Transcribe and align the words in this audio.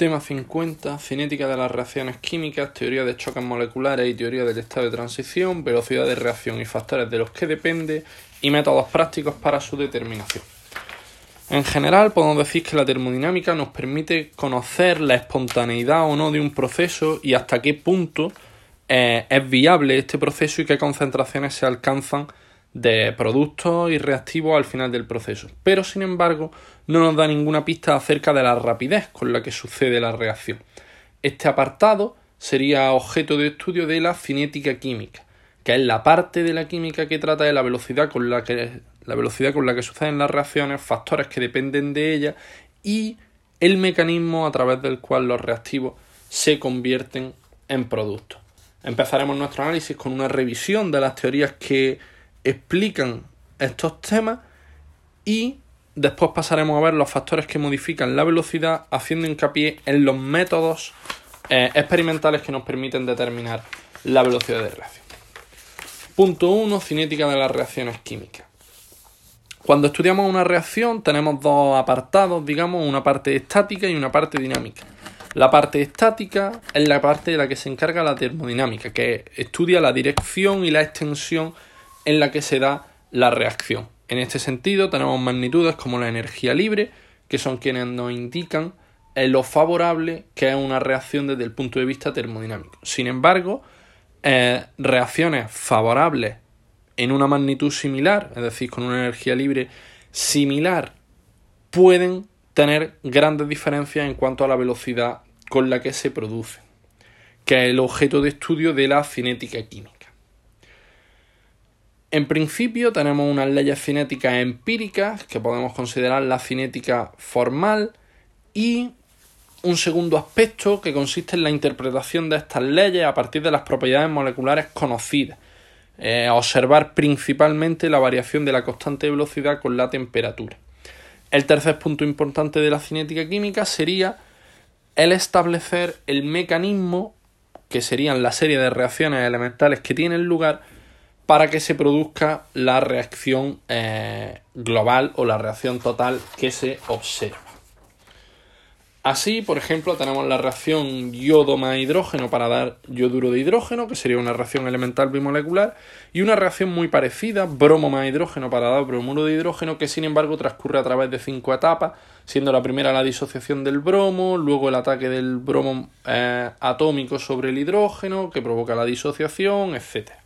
Tema 0.00 0.18
50, 0.18 0.96
cinética 0.98 1.46
de 1.46 1.58
las 1.58 1.70
reacciones 1.70 2.16
químicas, 2.16 2.72
teoría 2.72 3.04
de 3.04 3.18
choques 3.18 3.44
moleculares 3.44 4.08
y 4.08 4.14
teoría 4.14 4.46
del 4.46 4.56
estado 4.56 4.86
de 4.86 4.96
transición, 4.96 5.62
velocidad 5.62 6.06
de 6.06 6.14
reacción 6.14 6.58
y 6.58 6.64
factores 6.64 7.10
de 7.10 7.18
los 7.18 7.32
que 7.32 7.46
depende 7.46 8.04
y 8.40 8.48
métodos 8.48 8.88
prácticos 8.88 9.34
para 9.34 9.60
su 9.60 9.76
determinación. 9.76 10.42
En 11.50 11.64
general, 11.64 12.12
podemos 12.12 12.38
decir 12.38 12.62
que 12.62 12.76
la 12.76 12.86
termodinámica 12.86 13.54
nos 13.54 13.68
permite 13.68 14.30
conocer 14.36 15.02
la 15.02 15.16
espontaneidad 15.16 16.10
o 16.10 16.16
no 16.16 16.30
de 16.30 16.40
un 16.40 16.54
proceso 16.54 17.20
y 17.22 17.34
hasta 17.34 17.60
qué 17.60 17.74
punto 17.74 18.32
eh, 18.88 19.26
es 19.28 19.50
viable 19.50 19.98
este 19.98 20.16
proceso 20.16 20.62
y 20.62 20.64
qué 20.64 20.78
concentraciones 20.78 21.52
se 21.52 21.66
alcanzan 21.66 22.26
de 22.72 23.12
productos 23.12 23.90
y 23.90 23.98
reactivos 23.98 24.56
al 24.56 24.64
final 24.64 24.92
del 24.92 25.06
proceso. 25.06 25.48
Pero, 25.62 25.84
sin 25.84 26.02
embargo, 26.02 26.52
no 26.90 27.00
nos 27.00 27.16
da 27.16 27.26
ninguna 27.26 27.64
pista 27.64 27.94
acerca 27.94 28.32
de 28.32 28.42
la 28.42 28.54
rapidez 28.56 29.08
con 29.12 29.32
la 29.32 29.42
que 29.42 29.52
sucede 29.52 30.00
la 30.00 30.12
reacción. 30.12 30.58
Este 31.22 31.48
apartado 31.48 32.16
sería 32.38 32.92
objeto 32.92 33.36
de 33.36 33.48
estudio 33.48 33.86
de 33.86 34.00
la 34.00 34.14
cinética 34.14 34.78
química, 34.78 35.24
que 35.62 35.74
es 35.74 35.80
la 35.80 36.02
parte 36.02 36.42
de 36.42 36.52
la 36.52 36.68
química 36.68 37.06
que 37.06 37.18
trata 37.18 37.44
de 37.44 37.52
la 37.52 37.62
velocidad 37.62 38.10
con 38.10 38.28
la 38.30 38.44
que, 38.44 38.80
la 39.04 39.14
velocidad 39.14 39.52
con 39.52 39.66
la 39.66 39.74
que 39.74 39.82
suceden 39.82 40.18
las 40.18 40.30
reacciones, 40.30 40.80
factores 40.80 41.28
que 41.28 41.40
dependen 41.40 41.92
de 41.92 42.14
ella 42.14 42.34
y 42.82 43.18
el 43.60 43.76
mecanismo 43.76 44.46
a 44.46 44.50
través 44.50 44.80
del 44.82 45.00
cual 45.00 45.28
los 45.28 45.40
reactivos 45.40 45.94
se 46.28 46.58
convierten 46.58 47.34
en 47.68 47.88
productos. 47.88 48.40
Empezaremos 48.82 49.36
nuestro 49.36 49.62
análisis 49.64 49.96
con 49.96 50.12
una 50.12 50.28
revisión 50.28 50.90
de 50.90 51.00
las 51.00 51.14
teorías 51.14 51.52
que 51.52 51.98
explican 52.42 53.22
estos 53.58 54.00
temas 54.00 54.38
y 55.24 55.58
después 55.94 56.32
pasaremos 56.34 56.78
a 56.78 56.84
ver 56.84 56.94
los 56.94 57.10
factores 57.10 57.46
que 57.46 57.58
modifican 57.58 58.16
la 58.16 58.24
velocidad 58.24 58.86
haciendo 58.90 59.26
hincapié 59.26 59.80
en 59.86 60.04
los 60.04 60.16
métodos 60.16 60.92
eh, 61.48 61.70
experimentales 61.74 62.42
que 62.42 62.52
nos 62.52 62.62
permiten 62.62 63.06
determinar 63.06 63.62
la 64.04 64.22
velocidad 64.22 64.62
de 64.62 64.70
reacción. 64.70 65.04
Punto 66.14 66.50
1. 66.50 66.80
Cinética 66.80 67.28
de 67.28 67.36
las 67.36 67.50
reacciones 67.50 67.98
químicas. 68.00 68.46
Cuando 69.64 69.88
estudiamos 69.88 70.28
una 70.28 70.44
reacción 70.44 71.02
tenemos 71.02 71.40
dos 71.40 71.78
apartados, 71.78 72.44
digamos, 72.44 72.86
una 72.86 73.02
parte 73.02 73.34
estática 73.36 73.88
y 73.88 73.94
una 73.94 74.10
parte 74.10 74.38
dinámica. 74.38 74.84
La 75.34 75.50
parte 75.50 75.80
estática 75.80 76.60
es 76.74 76.88
la 76.88 77.00
parte 77.00 77.30
de 77.30 77.36
la 77.36 77.46
que 77.46 77.54
se 77.54 77.68
encarga 77.68 78.02
la 78.02 78.16
termodinámica, 78.16 78.92
que 78.92 79.26
estudia 79.36 79.80
la 79.80 79.92
dirección 79.92 80.64
y 80.64 80.70
la 80.70 80.80
extensión 80.80 81.54
en 82.04 82.18
la 82.18 82.30
que 82.32 82.42
se 82.42 82.58
da 82.58 82.86
la 83.12 83.30
reacción. 83.30 83.88
En 84.10 84.18
este 84.18 84.40
sentido, 84.40 84.90
tenemos 84.90 85.20
magnitudes 85.20 85.76
como 85.76 86.00
la 86.00 86.08
energía 86.08 86.52
libre, 86.52 86.90
que 87.28 87.38
son 87.38 87.58
quienes 87.58 87.86
nos 87.86 88.10
indican 88.10 88.74
lo 89.14 89.44
favorable 89.44 90.24
que 90.34 90.48
es 90.48 90.56
una 90.56 90.80
reacción 90.80 91.28
desde 91.28 91.44
el 91.44 91.52
punto 91.52 91.78
de 91.78 91.84
vista 91.84 92.12
termodinámico. 92.12 92.76
Sin 92.82 93.06
embargo, 93.06 93.62
eh, 94.24 94.64
reacciones 94.78 95.50
favorables 95.50 96.36
en 96.96 97.12
una 97.12 97.28
magnitud 97.28 97.70
similar, 97.70 98.32
es 98.34 98.42
decir, 98.42 98.68
con 98.68 98.82
una 98.82 98.98
energía 98.98 99.36
libre 99.36 99.68
similar, 100.10 100.94
pueden 101.70 102.26
tener 102.52 102.98
grandes 103.04 103.48
diferencias 103.48 104.06
en 104.06 104.14
cuanto 104.14 104.44
a 104.44 104.48
la 104.48 104.56
velocidad 104.56 105.20
con 105.48 105.70
la 105.70 105.80
que 105.82 105.92
se 105.92 106.10
producen, 106.10 106.64
que 107.44 107.64
es 107.64 107.70
el 107.70 107.78
objeto 107.78 108.22
de 108.22 108.30
estudio 108.30 108.74
de 108.74 108.88
la 108.88 109.04
cinética 109.04 109.62
química. 109.68 109.99
En 112.12 112.26
principio 112.26 112.92
tenemos 112.92 113.30
unas 113.30 113.48
leyes 113.48 113.80
cinéticas 113.80 114.34
empíricas 114.34 115.24
que 115.24 115.38
podemos 115.38 115.72
considerar 115.72 116.22
la 116.22 116.40
cinética 116.40 117.12
formal 117.16 117.92
y 118.52 118.90
un 119.62 119.76
segundo 119.76 120.18
aspecto 120.18 120.80
que 120.80 120.92
consiste 120.92 121.36
en 121.36 121.44
la 121.44 121.50
interpretación 121.50 122.28
de 122.28 122.36
estas 122.36 122.62
leyes 122.62 123.04
a 123.04 123.14
partir 123.14 123.42
de 123.42 123.52
las 123.52 123.62
propiedades 123.62 124.10
moleculares 124.10 124.66
conocidas. 124.72 125.38
Eh, 125.98 126.28
observar 126.30 126.94
principalmente 126.94 127.90
la 127.90 127.98
variación 127.98 128.46
de 128.46 128.52
la 128.52 128.64
constante 128.64 129.06
de 129.06 129.10
velocidad 129.10 129.60
con 129.60 129.76
la 129.76 129.90
temperatura. 129.90 130.56
El 131.30 131.44
tercer 131.44 131.78
punto 131.78 132.04
importante 132.04 132.58
de 132.58 132.70
la 132.70 132.80
cinética 132.80 133.28
química 133.28 133.66
sería 133.66 134.16
el 134.96 135.12
establecer 135.12 135.96
el 136.06 136.24
mecanismo, 136.24 137.14
que 137.68 137.82
serían 137.82 138.22
la 138.22 138.32
serie 138.32 138.58
de 138.58 138.70
reacciones 138.70 139.24
elementales 139.24 139.80
que 139.80 139.94
tienen 139.94 140.24
lugar, 140.24 140.62
para 141.30 141.48
que 141.48 141.60
se 141.60 141.76
produzca 141.76 142.46
la 142.54 142.80
reacción 142.80 143.60
eh, 143.68 144.40
global 144.56 145.12
o 145.14 145.24
la 145.24 145.38
reacción 145.38 145.78
total 145.78 146.18
que 146.36 146.50
se 146.50 146.80
observa. 146.88 147.38
Así, 149.04 149.40
por 149.40 149.56
ejemplo, 149.56 149.94
tenemos 149.94 150.26
la 150.26 150.38
reacción 150.38 151.12
yodo 151.12 151.56
más 151.56 151.78
hidrógeno 151.78 152.30
para 152.30 152.48
dar 152.48 152.78
yoduro 152.88 153.30
de 153.30 153.38
hidrógeno, 153.38 153.86
que 153.86 153.94
sería 153.94 154.18
una 154.18 154.32
reacción 154.32 154.66
elemental 154.66 155.10
bimolecular, 155.10 155.76
y 156.12 156.22
una 156.22 156.34
reacción 156.34 156.72
muy 156.72 156.88
parecida, 156.88 157.44
bromo 157.44 157.90
más 157.90 158.08
hidrógeno 158.08 158.50
para 158.50 158.68
dar 158.68 158.84
bromuro 158.84 159.24
de 159.24 159.34
hidrógeno, 159.34 159.78
que 159.78 159.86
sin 159.86 160.02
embargo 160.02 160.36
transcurre 160.36 160.80
a 160.80 160.82
través 160.82 161.12
de 161.12 161.20
cinco 161.20 161.54
etapas, 161.54 161.92
siendo 162.24 162.50
la 162.50 162.60
primera 162.60 162.92
la 162.92 163.04
disociación 163.04 163.62
del 163.62 163.78
bromo, 163.78 164.36
luego 164.36 164.68
el 164.68 164.74
ataque 164.74 165.08
del 165.08 165.36
bromo 165.36 165.90
eh, 166.08 166.50
atómico 166.58 167.20
sobre 167.20 167.50
el 167.50 167.58
hidrógeno, 167.58 168.30
que 168.30 168.42
provoca 168.42 168.74
la 168.74 168.84
disociación, 168.84 169.76
etc. 169.76 170.19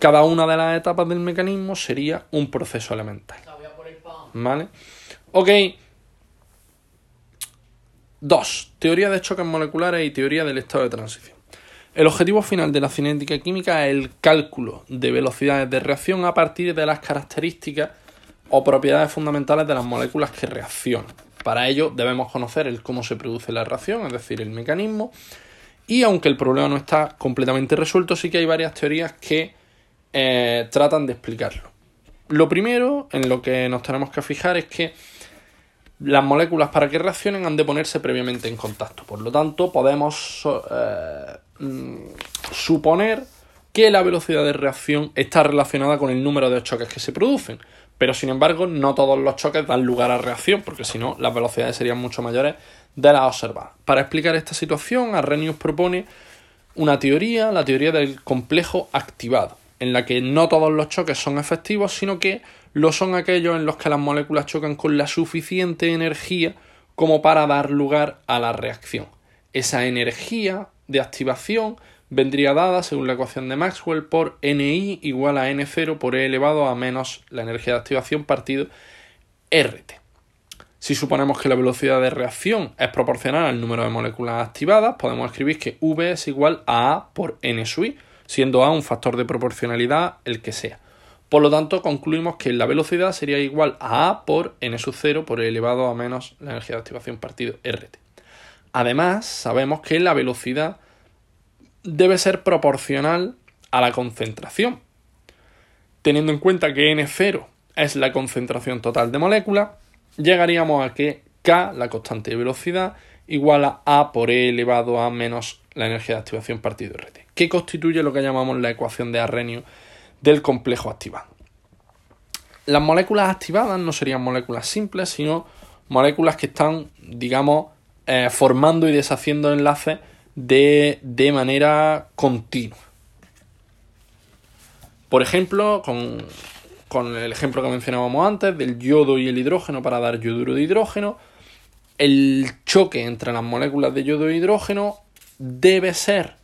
Cada 0.00 0.24
una 0.24 0.46
de 0.46 0.56
las 0.56 0.78
etapas 0.78 1.06
del 1.08 1.20
mecanismo 1.20 1.76
sería 1.76 2.24
un 2.30 2.50
proceso 2.50 2.94
elemental. 2.94 3.38
¿Vale? 4.32 4.68
Ok. 5.32 5.48
Dos. 8.20 8.72
Teoría 8.78 9.10
de 9.10 9.20
choques 9.20 9.44
moleculares 9.44 10.06
y 10.06 10.10
teoría 10.10 10.44
del 10.44 10.56
estado 10.56 10.84
de 10.84 10.90
transición. 10.90 11.36
El 11.94 12.06
objetivo 12.06 12.40
final 12.40 12.72
de 12.72 12.80
la 12.80 12.88
cinética 12.88 13.38
química 13.40 13.86
es 13.86 13.90
el 13.90 14.10
cálculo 14.22 14.84
de 14.88 15.10
velocidades 15.10 15.68
de 15.68 15.80
reacción 15.80 16.24
a 16.24 16.32
partir 16.32 16.74
de 16.74 16.86
las 16.86 17.00
características 17.00 17.90
o 18.48 18.64
propiedades 18.64 19.12
fundamentales 19.12 19.66
de 19.66 19.74
las 19.74 19.84
moléculas 19.84 20.30
que 20.30 20.46
reaccionan. 20.46 21.12
Para 21.44 21.68
ello 21.68 21.90
debemos 21.94 22.32
conocer 22.32 22.66
el 22.66 22.82
cómo 22.82 23.02
se 23.02 23.16
produce 23.16 23.52
la 23.52 23.64
reacción, 23.64 24.06
es 24.06 24.12
decir, 24.12 24.40
el 24.40 24.50
mecanismo. 24.50 25.12
Y 25.86 26.04
aunque 26.04 26.28
el 26.28 26.36
problema 26.38 26.68
no 26.68 26.76
está 26.76 27.16
completamente 27.18 27.76
resuelto, 27.76 28.16
sí 28.16 28.30
que 28.30 28.38
hay 28.38 28.46
varias 28.46 28.72
teorías 28.72 29.12
que 29.14 29.59
eh, 30.12 30.68
tratan 30.70 31.06
de 31.06 31.12
explicarlo. 31.12 31.70
Lo 32.28 32.48
primero 32.48 33.08
en 33.12 33.28
lo 33.28 33.42
que 33.42 33.68
nos 33.68 33.82
tenemos 33.82 34.10
que 34.10 34.22
fijar 34.22 34.56
es 34.56 34.66
que 34.66 34.94
las 36.00 36.24
moléculas 36.24 36.70
para 36.70 36.88
que 36.88 36.98
reaccionen 36.98 37.44
han 37.44 37.56
de 37.56 37.64
ponerse 37.64 38.00
previamente 38.00 38.48
en 38.48 38.56
contacto. 38.56 39.04
Por 39.04 39.20
lo 39.20 39.30
tanto, 39.30 39.70
podemos 39.70 40.46
eh, 40.70 41.38
mm, 41.58 41.96
suponer 42.52 43.24
que 43.72 43.90
la 43.90 44.02
velocidad 44.02 44.44
de 44.44 44.52
reacción 44.52 45.12
está 45.14 45.42
relacionada 45.42 45.98
con 45.98 46.10
el 46.10 46.24
número 46.24 46.50
de 46.50 46.62
choques 46.62 46.88
que 46.88 47.00
se 47.00 47.12
producen. 47.12 47.58
Pero 47.98 48.14
sin 48.14 48.30
embargo, 48.30 48.66
no 48.66 48.94
todos 48.94 49.18
los 49.18 49.36
choques 49.36 49.66
dan 49.66 49.82
lugar 49.82 50.10
a 50.10 50.18
reacción, 50.18 50.62
porque 50.62 50.84
si 50.84 50.98
no, 50.98 51.16
las 51.18 51.34
velocidades 51.34 51.76
serían 51.76 51.98
mucho 51.98 52.22
mayores 52.22 52.54
de 52.96 53.12
las 53.12 53.22
observadas. 53.22 53.72
Para 53.84 54.00
explicar 54.00 54.34
esta 54.36 54.54
situación, 54.54 55.14
Arrhenius 55.14 55.56
propone 55.56 56.06
una 56.76 56.98
teoría, 56.98 57.52
la 57.52 57.64
teoría 57.64 57.92
del 57.92 58.22
complejo 58.22 58.88
activado 58.92 59.60
en 59.80 59.92
la 59.92 60.04
que 60.04 60.20
no 60.20 60.48
todos 60.48 60.70
los 60.70 60.88
choques 60.88 61.18
son 61.18 61.38
efectivos, 61.38 61.92
sino 61.92 62.18
que 62.18 62.42
lo 62.72 62.92
son 62.92 63.14
aquellos 63.14 63.56
en 63.56 63.66
los 63.66 63.76
que 63.76 63.88
las 63.88 63.98
moléculas 63.98 64.46
chocan 64.46 64.76
con 64.76 64.96
la 64.96 65.06
suficiente 65.06 65.92
energía 65.92 66.54
como 66.94 67.22
para 67.22 67.46
dar 67.46 67.70
lugar 67.70 68.20
a 68.26 68.38
la 68.38 68.52
reacción. 68.52 69.06
Esa 69.52 69.86
energía 69.86 70.68
de 70.86 71.00
activación 71.00 71.76
vendría 72.10 72.52
dada, 72.52 72.82
según 72.82 73.06
la 73.06 73.14
ecuación 73.14 73.48
de 73.48 73.56
Maxwell, 73.56 74.04
por 74.04 74.38
Ni 74.42 74.98
igual 75.02 75.38
a 75.38 75.50
N0 75.50 75.98
por 75.98 76.14
E 76.14 76.26
elevado 76.26 76.66
a 76.66 76.74
menos 76.74 77.24
la 77.30 77.42
energía 77.42 77.72
de 77.72 77.80
activación 77.80 78.24
partido 78.24 78.66
RT. 79.50 79.94
Si 80.78 80.94
suponemos 80.94 81.40
que 81.40 81.48
la 81.48 81.54
velocidad 81.54 82.00
de 82.00 82.10
reacción 82.10 82.72
es 82.78 82.88
proporcional 82.88 83.46
al 83.46 83.60
número 83.60 83.82
de 83.82 83.90
moléculas 83.90 84.46
activadas, 84.46 84.96
podemos 84.98 85.30
escribir 85.30 85.58
que 85.58 85.76
V 85.80 86.12
es 86.12 86.28
igual 86.28 86.62
a 86.66 86.92
A 86.92 87.12
por 87.12 87.38
N 87.42 87.64
sub 87.66 87.84
I, 87.84 87.98
siendo 88.30 88.62
A 88.62 88.70
un 88.70 88.84
factor 88.84 89.16
de 89.16 89.24
proporcionalidad 89.24 90.18
el 90.24 90.40
que 90.40 90.52
sea. 90.52 90.78
Por 91.28 91.42
lo 91.42 91.50
tanto, 91.50 91.82
concluimos 91.82 92.36
que 92.36 92.52
la 92.52 92.64
velocidad 92.64 93.10
sería 93.10 93.40
igual 93.40 93.76
a 93.80 94.08
A 94.08 94.24
por 94.24 94.54
n 94.60 94.78
sub 94.78 94.94
0 94.96 95.26
por 95.26 95.40
elevado 95.40 95.88
a 95.88 95.96
menos 95.96 96.36
la 96.38 96.52
energía 96.52 96.76
de 96.76 96.80
activación 96.82 97.16
partido 97.16 97.56
RT. 97.64 97.96
Además, 98.72 99.26
sabemos 99.26 99.80
que 99.80 99.98
la 99.98 100.14
velocidad 100.14 100.76
debe 101.82 102.18
ser 102.18 102.44
proporcional 102.44 103.34
a 103.72 103.80
la 103.80 103.90
concentración. 103.90 104.78
Teniendo 106.02 106.30
en 106.30 106.38
cuenta 106.38 106.72
que 106.72 106.94
N0 106.94 107.46
es 107.74 107.96
la 107.96 108.12
concentración 108.12 108.80
total 108.80 109.10
de 109.10 109.18
moléculas, 109.18 109.70
llegaríamos 110.16 110.88
a 110.88 110.94
que 110.94 111.24
K, 111.42 111.72
la 111.72 111.88
constante 111.88 112.30
de 112.30 112.36
velocidad, 112.36 112.94
igual 113.26 113.64
a 113.64 113.82
A 113.86 114.12
por 114.12 114.30
E 114.30 114.50
elevado 114.50 115.00
a 115.00 115.10
menos 115.10 115.60
la 115.74 115.86
energía 115.86 116.14
de 116.14 116.20
activación 116.20 116.60
partido 116.60 116.96
RT 116.96 117.19
que 117.34 117.48
constituye 117.48 118.02
lo 118.02 118.12
que 118.12 118.22
llamamos 118.22 118.58
la 118.58 118.70
ecuación 118.70 119.12
de 119.12 119.20
Arrhenius 119.20 119.64
del 120.20 120.42
complejo 120.42 120.90
activado. 120.90 121.26
Las 122.66 122.82
moléculas 122.82 123.30
activadas 123.30 123.78
no 123.78 123.92
serían 123.92 124.22
moléculas 124.22 124.66
simples, 124.66 125.08
sino 125.08 125.46
moléculas 125.88 126.36
que 126.36 126.46
están, 126.46 126.90
digamos, 127.02 127.66
eh, 128.06 128.28
formando 128.30 128.88
y 128.88 128.92
deshaciendo 128.92 129.52
enlaces 129.52 129.98
de, 130.34 130.98
de 131.02 131.32
manera 131.32 132.08
continua. 132.14 132.78
Por 135.08 135.22
ejemplo, 135.22 135.82
con, 135.84 136.24
con 136.88 137.16
el 137.16 137.32
ejemplo 137.32 137.62
que 137.62 137.68
mencionábamos 137.68 138.26
antes 138.26 138.56
del 138.56 138.78
yodo 138.78 139.18
y 139.18 139.28
el 139.28 139.38
hidrógeno 139.38 139.82
para 139.82 139.98
dar 139.98 140.20
yoduro 140.20 140.54
de 140.54 140.62
hidrógeno, 140.62 141.18
el 141.98 142.50
choque 142.64 143.04
entre 143.04 143.32
las 143.32 143.42
moléculas 143.42 143.92
de 143.92 144.04
yodo 144.04 144.28
e 144.28 144.36
hidrógeno 144.36 144.96
debe 145.38 145.92
ser 145.94 146.39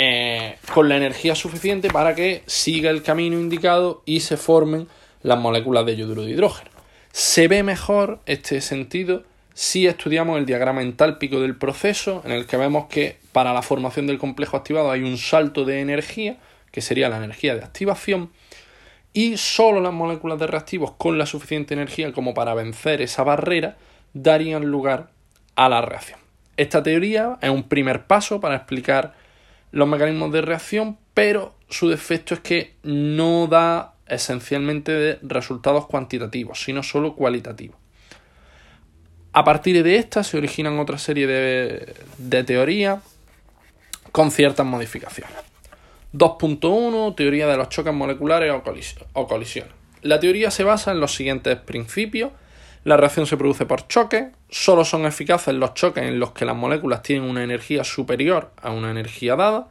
eh, 0.00 0.58
con 0.72 0.88
la 0.88 0.96
energía 0.96 1.34
suficiente 1.34 1.90
para 1.90 2.14
que 2.14 2.44
siga 2.46 2.88
el 2.88 3.02
camino 3.02 3.38
indicado 3.38 4.02
y 4.06 4.20
se 4.20 4.36
formen 4.36 4.86
las 5.22 5.40
moléculas 5.40 5.84
de 5.86 5.96
yoduro 5.96 6.22
de 6.22 6.30
hidrógeno. 6.30 6.70
Se 7.10 7.48
ve 7.48 7.64
mejor 7.64 8.20
este 8.24 8.60
sentido 8.60 9.24
si 9.54 9.88
estudiamos 9.88 10.38
el 10.38 10.46
diagrama 10.46 10.82
entálpico 10.82 11.40
del 11.40 11.56
proceso, 11.56 12.22
en 12.24 12.30
el 12.30 12.46
que 12.46 12.56
vemos 12.56 12.86
que 12.86 13.18
para 13.32 13.52
la 13.52 13.62
formación 13.62 14.06
del 14.06 14.18
complejo 14.18 14.56
activado 14.56 14.92
hay 14.92 15.02
un 15.02 15.18
salto 15.18 15.64
de 15.64 15.80
energía, 15.80 16.36
que 16.70 16.80
sería 16.80 17.08
la 17.08 17.16
energía 17.16 17.56
de 17.56 17.64
activación, 17.64 18.30
y 19.12 19.36
solo 19.36 19.80
las 19.80 19.92
moléculas 19.92 20.38
de 20.38 20.46
reactivos 20.46 20.92
con 20.92 21.18
la 21.18 21.26
suficiente 21.26 21.74
energía 21.74 22.12
como 22.12 22.34
para 22.34 22.54
vencer 22.54 23.02
esa 23.02 23.24
barrera 23.24 23.78
darían 24.14 24.66
lugar 24.66 25.10
a 25.56 25.68
la 25.68 25.80
reacción. 25.80 26.20
Esta 26.56 26.84
teoría 26.84 27.36
es 27.42 27.50
un 27.50 27.64
primer 27.64 28.06
paso 28.06 28.40
para 28.40 28.54
explicar 28.54 29.14
los 29.70 29.88
mecanismos 29.88 30.32
de 30.32 30.42
reacción, 30.42 30.98
pero 31.14 31.54
su 31.68 31.88
defecto 31.88 32.34
es 32.34 32.40
que 32.40 32.76
no 32.82 33.46
da 33.46 33.94
esencialmente 34.06 35.18
resultados 35.22 35.86
cuantitativos, 35.86 36.62
sino 36.62 36.82
solo 36.82 37.14
cualitativos. 37.14 37.76
A 39.32 39.44
partir 39.44 39.82
de 39.82 39.96
esta 39.96 40.24
se 40.24 40.38
originan 40.38 40.78
otra 40.78 40.98
serie 40.98 41.26
de, 41.26 41.94
de 42.16 42.44
teorías 42.44 43.02
con 44.10 44.30
ciertas 44.30 44.66
modificaciones. 44.66 45.36
2.1 46.14 47.14
Teoría 47.14 47.46
de 47.46 47.56
los 47.56 47.68
choques 47.68 47.92
moleculares 47.92 48.52
o 49.12 49.26
colisiones. 49.26 49.72
La 50.02 50.20
teoría 50.20 50.50
se 50.50 50.64
basa 50.64 50.92
en 50.92 51.00
los 51.00 51.14
siguientes 51.14 51.56
principios 51.58 52.32
la 52.88 52.96
reacción 52.96 53.26
se 53.26 53.36
produce 53.36 53.66
por 53.66 53.86
choque, 53.86 54.30
solo 54.48 54.82
son 54.82 55.04
eficaces 55.04 55.54
los 55.54 55.74
choques 55.74 56.04
en 56.04 56.18
los 56.18 56.32
que 56.32 56.46
las 56.46 56.56
moléculas 56.56 57.02
tienen 57.02 57.28
una 57.28 57.44
energía 57.44 57.84
superior 57.84 58.50
a 58.62 58.70
una 58.70 58.90
energía 58.90 59.36
dada 59.36 59.68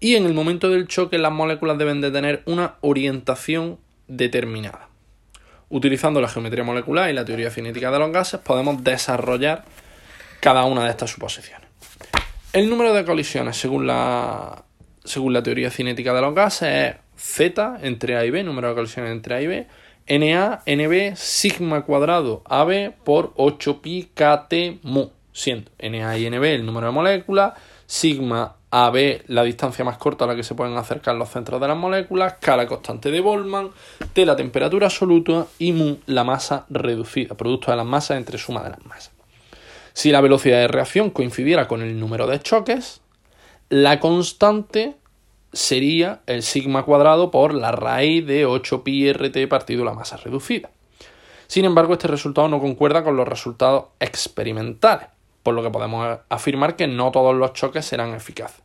y 0.00 0.14
en 0.16 0.24
el 0.24 0.32
momento 0.32 0.70
del 0.70 0.88
choque 0.88 1.18
las 1.18 1.30
moléculas 1.30 1.76
deben 1.76 2.00
de 2.00 2.10
tener 2.10 2.42
una 2.46 2.76
orientación 2.80 3.78
determinada. 4.08 4.88
Utilizando 5.68 6.22
la 6.22 6.28
geometría 6.28 6.64
molecular 6.64 7.10
y 7.10 7.12
la 7.12 7.26
teoría 7.26 7.50
cinética 7.50 7.90
de 7.90 7.98
los 7.98 8.10
gases 8.10 8.40
podemos 8.40 8.82
desarrollar 8.82 9.66
cada 10.40 10.64
una 10.64 10.84
de 10.84 10.90
estas 10.90 11.10
suposiciones. 11.10 11.68
El 12.54 12.70
número 12.70 12.94
de 12.94 13.04
colisiones 13.04 13.58
según 13.58 13.86
la, 13.86 14.64
según 15.04 15.34
la 15.34 15.42
teoría 15.42 15.70
cinética 15.70 16.14
de 16.14 16.20
los 16.22 16.34
gases 16.34 16.68
es 16.72 16.94
Z 17.18 17.80
entre 17.82 18.16
A 18.16 18.24
y 18.24 18.30
B, 18.30 18.42
número 18.42 18.70
de 18.70 18.74
colisiones 18.74 19.12
entre 19.12 19.34
A 19.34 19.42
y 19.42 19.48
B, 19.48 19.66
Na, 20.06 20.62
Nb, 20.66 21.16
sigma 21.16 21.82
cuadrado 21.82 22.42
AB 22.44 22.92
por 23.04 23.32
8 23.36 23.80
pi 23.80 24.10
kt 24.14 24.82
mu, 24.82 25.08
siendo 25.32 25.70
Na 25.80 26.18
y 26.18 26.28
Nb 26.28 26.44
el 26.44 26.66
número 26.66 26.88
de 26.88 26.92
moléculas, 26.92 27.54
sigma 27.86 28.56
AB 28.70 29.22
la 29.28 29.44
distancia 29.44 29.84
más 29.84 29.96
corta 29.96 30.24
a 30.24 30.28
la 30.28 30.36
que 30.36 30.42
se 30.42 30.54
pueden 30.54 30.76
acercar 30.76 31.14
los 31.14 31.30
centros 31.30 31.60
de 31.60 31.68
las 31.68 31.76
moléculas, 31.76 32.34
K 32.40 32.56
la 32.56 32.66
constante 32.66 33.10
de 33.10 33.20
Boltzmann, 33.20 33.70
T 34.12 34.26
la 34.26 34.36
temperatura 34.36 34.88
absoluta 34.88 35.46
y 35.58 35.72
mu 35.72 35.96
la 36.06 36.24
masa 36.24 36.66
reducida, 36.68 37.34
producto 37.34 37.70
de 37.70 37.78
las 37.78 37.86
masas 37.86 38.18
entre 38.18 38.36
suma 38.36 38.62
de 38.62 38.70
las 38.70 38.84
masas. 38.84 39.12
Si 39.94 40.10
la 40.10 40.20
velocidad 40.20 40.58
de 40.58 40.68
reacción 40.68 41.10
coincidiera 41.10 41.66
con 41.66 41.80
el 41.80 41.98
número 41.98 42.26
de 42.26 42.40
choques, 42.40 43.00
la 43.70 44.00
constante 44.00 44.96
sería 45.54 46.20
el 46.26 46.42
sigma 46.42 46.82
cuadrado 46.82 47.30
por 47.30 47.54
la 47.54 47.72
raíz 47.72 48.26
de 48.26 48.44
8 48.44 48.84
pi 48.84 49.12
rt 49.12 49.48
partido 49.48 49.84
la 49.84 49.94
masa 49.94 50.16
reducida. 50.16 50.70
Sin 51.46 51.64
embargo, 51.64 51.94
este 51.94 52.08
resultado 52.08 52.48
no 52.48 52.60
concuerda 52.60 53.04
con 53.04 53.16
los 53.16 53.28
resultados 53.28 53.86
experimentales, 54.00 55.08
por 55.42 55.54
lo 55.54 55.62
que 55.62 55.70
podemos 55.70 56.18
afirmar 56.28 56.76
que 56.76 56.86
no 56.86 57.10
todos 57.12 57.34
los 57.34 57.52
choques 57.52 57.84
serán 57.84 58.14
eficaces. 58.14 58.62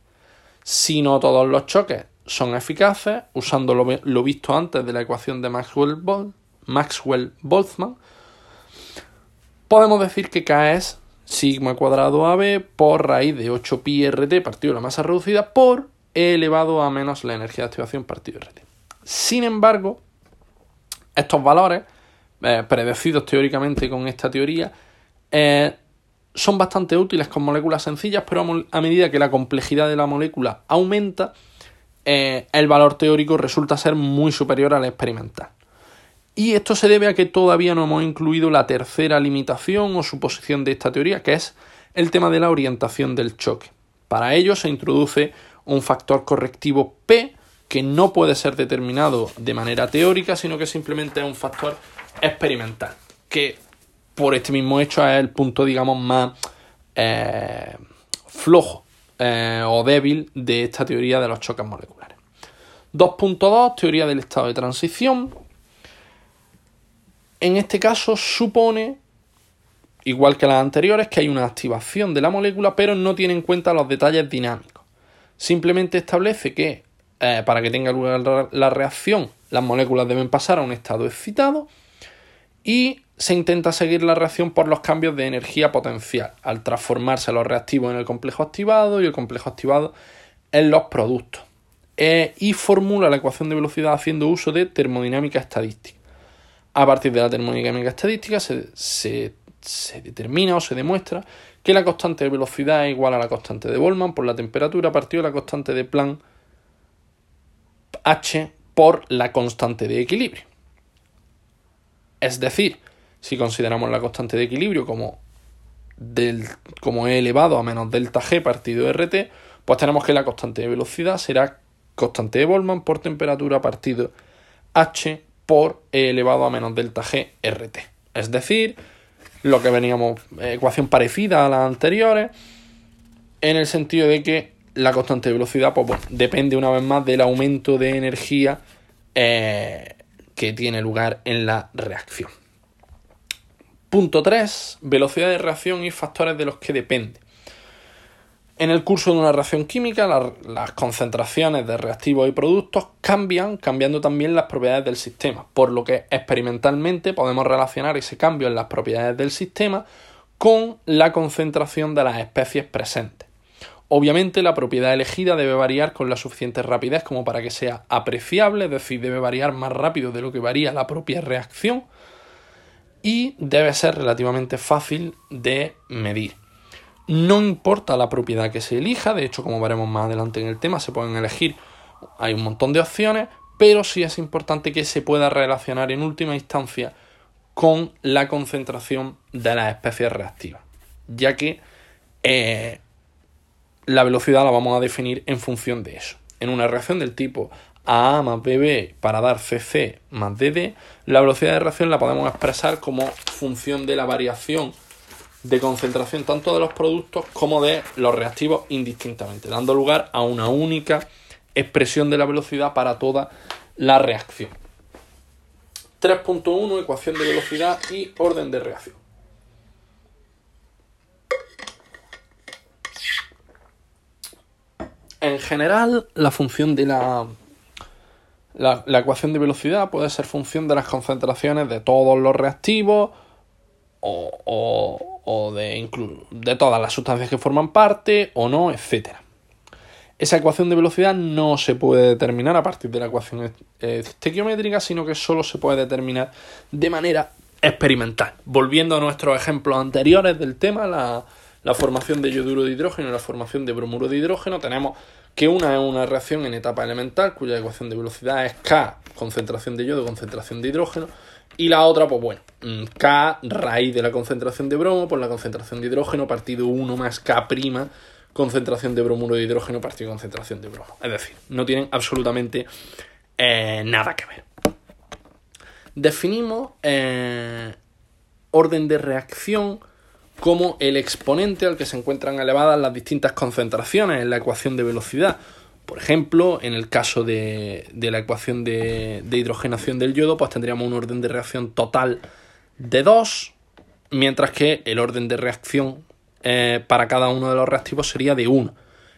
Si 0.62 1.00
no 1.00 1.20
todos 1.20 1.48
los 1.48 1.66
choques 1.66 2.04
son 2.26 2.54
eficaces, 2.54 3.22
usando 3.34 3.74
lo, 3.74 4.22
visto 4.22 4.56
antes 4.56 4.84
de 4.84 4.92
la 4.92 5.02
ecuación 5.02 5.40
de 5.42 5.50
Maxwell-Boltzmann, 5.50 6.34
Maxwell 6.66 7.32
podemos 9.68 10.00
decir 10.00 10.30
que 10.30 10.44
K 10.44 10.72
es 10.72 10.98
sigma 11.24 11.74
cuadrado 11.74 12.26
AB 12.26 12.60
por 12.76 13.06
raíz 13.06 13.36
de 13.36 13.50
8 13.50 13.82
pi 13.82 14.10
rt 14.10 14.42
partido 14.42 14.74
la 14.74 14.80
masa 14.80 15.02
reducida 15.02 15.52
por 15.54 15.88
elevado 16.14 16.82
a 16.82 16.90
menos 16.90 17.24
la 17.24 17.34
energía 17.34 17.64
de 17.64 17.68
activación 17.68 18.04
partido 18.04 18.40
RT. 18.40 18.60
Sin 19.04 19.44
embargo, 19.44 20.00
estos 21.14 21.42
valores, 21.42 21.82
eh, 22.42 22.64
predecidos 22.68 23.26
teóricamente 23.26 23.88
con 23.88 24.08
esta 24.08 24.30
teoría, 24.30 24.72
eh, 25.30 25.74
son 26.34 26.58
bastante 26.58 26.96
útiles 26.96 27.28
con 27.28 27.42
moléculas 27.42 27.82
sencillas, 27.82 28.24
pero 28.28 28.64
a, 28.70 28.80
medida 28.80 29.10
que 29.10 29.18
la 29.18 29.30
complejidad 29.30 29.88
de 29.88 29.96
la 29.96 30.06
molécula 30.06 30.62
aumenta, 30.68 31.32
eh, 32.04 32.46
el 32.52 32.68
valor 32.68 32.94
teórico 32.94 33.36
resulta 33.36 33.76
ser 33.76 33.94
muy 33.94 34.32
superior 34.32 34.74
al 34.74 34.84
experimental. 34.84 35.48
Y 36.34 36.52
esto 36.52 36.74
se 36.74 36.88
debe 36.88 37.08
a 37.08 37.14
que 37.14 37.26
todavía 37.26 37.74
no 37.74 37.84
hemos 37.84 38.02
incluido 38.02 38.50
la 38.50 38.66
tercera 38.66 39.20
limitación 39.20 39.94
o 39.96 40.02
suposición 40.02 40.64
de 40.64 40.72
esta 40.72 40.92
teoría, 40.92 41.22
que 41.22 41.34
es 41.34 41.54
el 41.94 42.10
tema 42.10 42.30
de 42.30 42.40
la 42.40 42.50
orientación 42.50 43.14
del 43.14 43.36
choque. 43.36 43.70
Para 44.08 44.34
ello 44.34 44.56
se 44.56 44.68
introduce 44.68 45.32
un 45.70 45.82
factor 45.82 46.24
correctivo 46.24 46.96
P 47.06 47.34
que 47.68 47.82
no 47.82 48.12
puede 48.12 48.34
ser 48.34 48.56
determinado 48.56 49.30
de 49.36 49.54
manera 49.54 49.88
teórica, 49.88 50.34
sino 50.34 50.58
que 50.58 50.66
simplemente 50.66 51.20
es 51.20 51.26
un 51.26 51.36
factor 51.36 51.76
experimental, 52.20 52.92
que 53.28 53.56
por 54.16 54.34
este 54.34 54.50
mismo 54.50 54.80
hecho 54.80 55.06
es 55.06 55.20
el 55.20 55.30
punto, 55.30 55.64
digamos, 55.64 55.96
más 55.96 56.32
eh, 56.96 57.76
flojo 58.26 58.84
eh, 59.16 59.62
o 59.64 59.84
débil 59.84 60.28
de 60.34 60.64
esta 60.64 60.84
teoría 60.84 61.20
de 61.20 61.28
los 61.28 61.38
choques 61.38 61.64
moleculares. 61.64 62.16
2.2, 62.92 63.76
teoría 63.76 64.06
del 64.06 64.18
estado 64.18 64.48
de 64.48 64.54
transición. 64.54 65.32
En 67.38 67.56
este 67.56 67.78
caso 67.78 68.16
supone, 68.16 68.98
igual 70.02 70.36
que 70.36 70.48
las 70.48 70.60
anteriores, 70.60 71.06
que 71.06 71.20
hay 71.20 71.28
una 71.28 71.44
activación 71.44 72.12
de 72.12 72.20
la 72.20 72.30
molécula, 72.30 72.74
pero 72.74 72.96
no 72.96 73.14
tiene 73.14 73.34
en 73.34 73.42
cuenta 73.42 73.72
los 73.72 73.86
detalles 73.86 74.28
dinámicos. 74.28 74.69
Simplemente 75.40 75.96
establece 75.96 76.52
que 76.52 76.82
eh, 77.18 77.42
para 77.46 77.62
que 77.62 77.70
tenga 77.70 77.92
lugar 77.92 78.50
la 78.52 78.68
reacción, 78.68 79.30
las 79.48 79.62
moléculas 79.62 80.06
deben 80.06 80.28
pasar 80.28 80.58
a 80.58 80.62
un 80.62 80.70
estado 80.70 81.06
excitado 81.06 81.66
y 82.62 83.04
se 83.16 83.32
intenta 83.32 83.72
seguir 83.72 84.02
la 84.02 84.14
reacción 84.14 84.50
por 84.50 84.68
los 84.68 84.80
cambios 84.80 85.16
de 85.16 85.26
energía 85.26 85.72
potencial, 85.72 86.32
al 86.42 86.62
transformarse 86.62 87.32
los 87.32 87.46
reactivos 87.46 87.90
en 87.90 87.98
el 87.98 88.04
complejo 88.04 88.42
activado 88.42 89.00
y 89.00 89.06
el 89.06 89.12
complejo 89.12 89.48
activado 89.48 89.94
en 90.52 90.70
los 90.70 90.82
productos. 90.90 91.42
Eh, 91.96 92.34
y 92.36 92.52
formula 92.52 93.08
la 93.08 93.16
ecuación 93.16 93.48
de 93.48 93.54
velocidad 93.54 93.94
haciendo 93.94 94.28
uso 94.28 94.52
de 94.52 94.66
termodinámica 94.66 95.38
estadística. 95.38 95.98
A 96.74 96.84
partir 96.84 97.12
de 97.12 97.22
la 97.22 97.30
termodinámica 97.30 97.88
estadística 97.88 98.40
se, 98.40 98.74
se 98.74 100.02
determina 100.02 100.54
o 100.54 100.60
se 100.60 100.74
demuestra 100.74 101.24
que 101.62 101.74
la 101.74 101.84
constante 101.84 102.24
de 102.24 102.30
velocidad 102.30 102.86
es 102.86 102.92
igual 102.92 103.14
a 103.14 103.18
la 103.18 103.28
constante 103.28 103.68
de 103.68 103.76
Boltzmann 103.76 104.14
por 104.14 104.24
la 104.24 104.34
temperatura 104.34 104.92
partido 104.92 105.22
de 105.22 105.28
la 105.28 105.32
constante 105.32 105.74
de 105.74 105.84
Planck 105.84 106.20
h 108.02 108.52
por 108.74 109.04
la 109.08 109.32
constante 109.32 109.88
de 109.88 110.00
equilibrio. 110.00 110.44
Es 112.20 112.40
decir, 112.40 112.78
si 113.20 113.36
consideramos 113.36 113.90
la 113.90 114.00
constante 114.00 114.36
de 114.36 114.44
equilibrio 114.44 114.86
como, 114.86 115.18
del, 115.96 116.46
como 116.80 117.06
e 117.06 117.18
elevado 117.18 117.58
a 117.58 117.62
menos 117.62 117.90
delta 117.90 118.20
g 118.20 118.42
partido 118.42 118.90
rt, 118.92 119.30
pues 119.64 119.78
tenemos 119.78 120.04
que 120.04 120.14
la 120.14 120.24
constante 120.24 120.62
de 120.62 120.68
velocidad 120.68 121.18
será 121.18 121.60
constante 121.94 122.38
de 122.38 122.46
Boltzmann 122.46 122.84
por 122.84 123.00
temperatura 123.00 123.60
partido 123.60 124.12
h 124.72 125.22
por 125.44 125.82
e 125.92 126.10
elevado 126.10 126.44
a 126.44 126.50
menos 126.50 126.74
delta 126.74 127.02
g 127.02 127.32
rt. 127.42 127.78
Es 128.14 128.30
decir, 128.30 128.76
lo 129.42 129.62
que 129.62 129.70
veníamos, 129.70 130.20
eh, 130.40 130.54
ecuación 130.54 130.88
parecida 130.88 131.46
a 131.46 131.48
las 131.48 131.60
anteriores, 131.60 132.30
en 133.40 133.56
el 133.56 133.66
sentido 133.66 134.08
de 134.08 134.22
que 134.22 134.52
la 134.74 134.92
constante 134.92 135.28
de 135.28 135.34
velocidad 135.34 135.74
pues, 135.74 136.00
depende 136.10 136.56
una 136.56 136.70
vez 136.70 136.82
más 136.82 137.04
del 137.04 137.20
aumento 137.20 137.78
de 137.78 137.96
energía 137.96 138.60
eh, 139.14 139.94
que 140.34 140.52
tiene 140.52 140.80
lugar 140.82 141.20
en 141.24 141.46
la 141.46 141.70
reacción. 141.74 142.30
Punto 143.88 144.22
3. 144.22 144.78
Velocidad 144.82 145.28
de 145.28 145.38
reacción 145.38 145.84
y 145.84 145.90
factores 145.90 146.38
de 146.38 146.44
los 146.44 146.58
que 146.58 146.72
depende. 146.72 147.18
En 148.60 148.70
el 148.70 148.84
curso 148.84 149.14
de 149.14 149.20
una 149.20 149.32
reacción 149.32 149.64
química, 149.64 150.06
las 150.06 150.72
concentraciones 150.72 151.66
de 151.66 151.78
reactivos 151.78 152.28
y 152.28 152.32
productos 152.32 152.88
cambian, 153.00 153.56
cambiando 153.56 154.02
también 154.02 154.34
las 154.34 154.44
propiedades 154.50 154.84
del 154.84 154.96
sistema, 154.96 155.46
por 155.54 155.70
lo 155.70 155.82
que 155.82 156.04
experimentalmente 156.10 157.14
podemos 157.14 157.46
relacionar 157.46 157.96
ese 157.96 158.18
cambio 158.18 158.48
en 158.48 158.54
las 158.54 158.66
propiedades 158.66 159.16
del 159.16 159.30
sistema 159.30 159.86
con 160.36 160.76
la 160.84 161.10
concentración 161.14 161.94
de 161.94 162.04
las 162.04 162.18
especies 162.18 162.66
presentes. 162.66 163.26
Obviamente 163.88 164.42
la 164.42 164.52
propiedad 164.52 164.92
elegida 164.92 165.36
debe 165.36 165.54
variar 165.54 165.94
con 165.94 166.10
la 166.10 166.16
suficiente 166.16 166.60
rapidez 166.60 167.02
como 167.02 167.24
para 167.24 167.40
que 167.40 167.50
sea 167.50 167.84
apreciable, 167.88 168.66
es 168.66 168.70
decir, 168.70 169.00
debe 169.00 169.20
variar 169.20 169.52
más 169.52 169.72
rápido 169.72 170.12
de 170.12 170.20
lo 170.20 170.32
que 170.32 170.38
varía 170.38 170.70
la 170.74 170.86
propia 170.86 171.22
reacción 171.22 171.84
y 173.02 173.36
debe 173.38 173.72
ser 173.72 173.94
relativamente 173.94 174.58
fácil 174.58 175.14
de 175.30 175.76
medir. 175.88 176.39
No 177.10 177.40
importa 177.40 177.96
la 177.96 178.08
propiedad 178.08 178.52
que 178.52 178.60
se 178.60 178.78
elija, 178.78 179.14
de 179.14 179.24
hecho 179.24 179.42
como 179.42 179.60
veremos 179.60 179.88
más 179.88 180.04
adelante 180.04 180.40
en 180.40 180.46
el 180.46 180.60
tema 180.60 180.78
se 180.78 180.92
pueden 180.92 181.16
elegir, 181.16 181.56
hay 182.20 182.34
un 182.34 182.42
montón 182.44 182.72
de 182.72 182.78
opciones, 182.78 183.26
pero 183.58 183.82
sí 183.82 184.04
es 184.04 184.16
importante 184.16 184.70
que 184.70 184.84
se 184.84 185.02
pueda 185.02 185.28
relacionar 185.28 185.90
en 185.90 186.04
última 186.04 186.36
instancia 186.36 186.92
con 187.52 187.90
la 188.02 188.28
concentración 188.28 189.16
de 189.32 189.56
las 189.56 189.74
especies 189.74 190.12
reactivas, 190.12 190.62
ya 191.08 191.34
que 191.34 191.58
eh, 192.22 192.78
la 193.86 194.04
velocidad 194.04 194.44
la 194.44 194.52
vamos 194.52 194.76
a 194.76 194.80
definir 194.80 195.24
en 195.26 195.40
función 195.40 195.82
de 195.82 195.96
eso. 195.96 196.16
En 196.38 196.48
una 196.48 196.68
reacción 196.68 197.00
del 197.00 197.16
tipo 197.16 197.50
AA 197.86 198.22
más 198.22 198.40
BB 198.40 198.94
para 199.00 199.20
dar 199.20 199.40
CC 199.40 199.98
más 200.10 200.38
DD, 200.38 200.74
la 201.06 201.20
velocidad 201.20 201.54
de 201.54 201.58
reacción 201.58 201.90
la 201.90 201.98
podemos 201.98 202.28
expresar 202.28 202.78
como 202.78 203.04
función 203.08 203.84
de 203.84 203.96
la 203.96 204.04
variación 204.04 204.72
de 205.42 205.60
concentración 205.60 206.24
tanto 206.24 206.52
de 206.52 206.60
los 206.60 206.72
productos 206.72 207.24
como 207.32 207.62
de 207.62 207.82
los 207.96 208.14
reactivos 208.14 208.64
indistintamente, 208.68 209.48
dando 209.48 209.74
lugar 209.74 210.10
a 210.12 210.22
una 210.22 210.48
única 210.48 211.08
expresión 211.54 212.10
de 212.10 212.18
la 212.18 212.26
velocidad 212.26 212.74
para 212.74 212.98
toda 212.98 213.30
la 213.76 213.98
reacción. 213.98 214.50
3.1 216.00 216.82
ecuación 216.82 217.16
de 217.16 217.28
velocidad 217.28 217.78
y 217.90 218.12
orden 218.18 218.50
de 218.50 218.60
reacción. 218.60 218.96
En 225.20 225.38
general, 225.38 226.08
la 226.14 226.30
función 226.30 226.74
de 226.74 226.86
la, 226.86 227.26
la, 228.54 228.98
ecuación 228.98 229.34
de 229.34 229.38
velocidad 229.38 229.90
puede 229.90 230.08
ser 230.08 230.24
función 230.24 230.66
de 230.66 230.74
las 230.74 230.88
concentraciones 230.88 231.68
de 231.68 231.80
todos 231.80 232.18
los 232.18 232.34
reactivos 232.34 233.10
o, 234.00 234.30
o, 234.46 235.09
de, 235.26 235.88
de 236.30 236.56
todas 236.56 236.80
las 236.80 236.92
sustancias 236.92 237.28
que 237.28 237.38
forman 237.38 237.72
parte 237.72 238.30
o 238.34 238.48
no, 238.48 238.70
etcétera. 238.70 239.22
Esa 240.20 240.36
ecuación 240.36 240.68
de 240.68 240.76
velocidad 240.76 241.14
no 241.14 241.56
se 241.56 241.74
puede 241.74 242.08
determinar 242.08 242.54
a 242.54 242.62
partir 242.62 242.90
de 242.90 243.00
la 243.00 243.06
ecuación 243.06 243.54
estequiométrica, 243.80 244.78
sino 244.78 245.06
que 245.06 245.14
solo 245.14 245.42
se 245.42 245.56
puede 245.56 245.78
determinar 245.78 246.30
de 246.70 246.90
manera 246.90 247.30
experimental. 247.62 248.34
Volviendo 248.44 248.96
a 248.96 249.00
nuestros 249.00 249.34
ejemplos 249.34 249.78
anteriores 249.78 250.38
del 250.38 250.56
tema, 250.56 250.86
la, 250.86 251.74
formación 251.74 252.20
de 252.20 252.32
yoduro 252.32 252.64
de 252.64 252.72
hidrógeno 252.72 253.08
y 253.08 253.12
la 253.12 253.18
formación 253.18 253.64
de 253.64 253.72
bromuro 253.72 254.08
de 254.08 254.18
hidrógeno, 254.18 254.58
tenemos 254.58 254.98
que 255.34 255.48
una 255.48 255.72
es 255.72 255.80
una 255.80 256.04
reacción 256.04 256.44
en 256.44 256.52
etapa 256.52 256.84
elemental, 256.84 257.32
cuya 257.32 257.58
ecuación 257.58 257.88
de 257.88 257.96
velocidad 257.96 258.44
es 258.44 258.54
K, 258.54 258.98
concentración 259.14 259.78
de 259.78 259.86
yodo, 259.86 260.04
concentración 260.04 260.60
de 260.60 260.68
hidrógeno, 260.68 261.08
y 261.60 261.68
la 261.68 261.82
otra, 261.82 262.08
pues 262.08 262.22
bueno, 262.22 262.40
mm, 262.62 262.84
K 262.96 263.38
raíz 263.42 263.94
de 263.94 264.00
la 264.00 264.10
concentración 264.10 264.70
de 264.70 264.76
bromo 264.76 265.06
por 265.06 265.18
la 265.18 265.28
concentración 265.28 265.82
de 265.82 265.88
hidrógeno 265.88 266.26
partido 266.26 266.66
1 266.66 266.96
más 266.96 267.20
K' 267.20 267.46
concentración 268.32 268.94
de 268.94 269.02
bromuro 269.02 269.34
de 269.34 269.42
hidrógeno 269.42 269.78
partido 269.78 270.08
concentración 270.08 270.62
de 270.62 270.68
bromo. 270.68 270.96
Es 271.02 271.10
decir, 271.10 271.36
no 271.50 271.66
tienen 271.66 271.88
absolutamente 271.90 272.64
eh, 273.36 273.82
nada 273.84 274.16
que 274.16 274.24
ver. 274.24 274.44
Definimos 275.94 276.70
eh, 276.82 277.74
orden 278.52 278.88
de 278.88 278.96
reacción 278.96 279.80
como 280.40 280.78
el 280.80 280.96
exponente 280.96 281.66
al 281.66 281.76
que 281.76 281.84
se 281.84 281.98
encuentran 281.98 282.40
elevadas 282.40 282.80
las 282.80 282.94
distintas 282.94 283.32
concentraciones 283.32 284.22
en 284.22 284.30
la 284.30 284.38
ecuación 284.38 284.78
de 284.78 284.82
velocidad. 284.82 285.36
Por 285.90 285.98
ejemplo, 285.98 286.60
en 286.62 286.74
el 286.74 286.88
caso 286.88 287.24
de, 287.24 287.90
la 288.00 288.18
ecuación 288.18 288.62
de, 288.62 289.22
de, 289.24 289.38
hidrogenación 289.38 289.98
del 289.98 290.14
yodo, 290.14 290.36
pues 290.36 290.52
tendríamos 290.52 290.86
un 290.86 290.92
orden 290.92 291.20
de 291.20 291.26
reacción 291.26 291.72
total 291.72 292.20
de 292.78 293.02
2, 293.02 293.52
mientras 294.12 294.52
que 294.52 294.82
el 294.84 295.00
orden 295.00 295.26
de 295.26 295.36
reacción 295.36 296.04
eh, 296.44 296.84
para 296.86 297.08
cada 297.08 297.28
uno 297.28 297.50
de 297.50 297.56
los 297.56 297.68
reactivos 297.68 298.08
sería 298.08 298.36
de 298.36 298.46
1. 298.46 298.72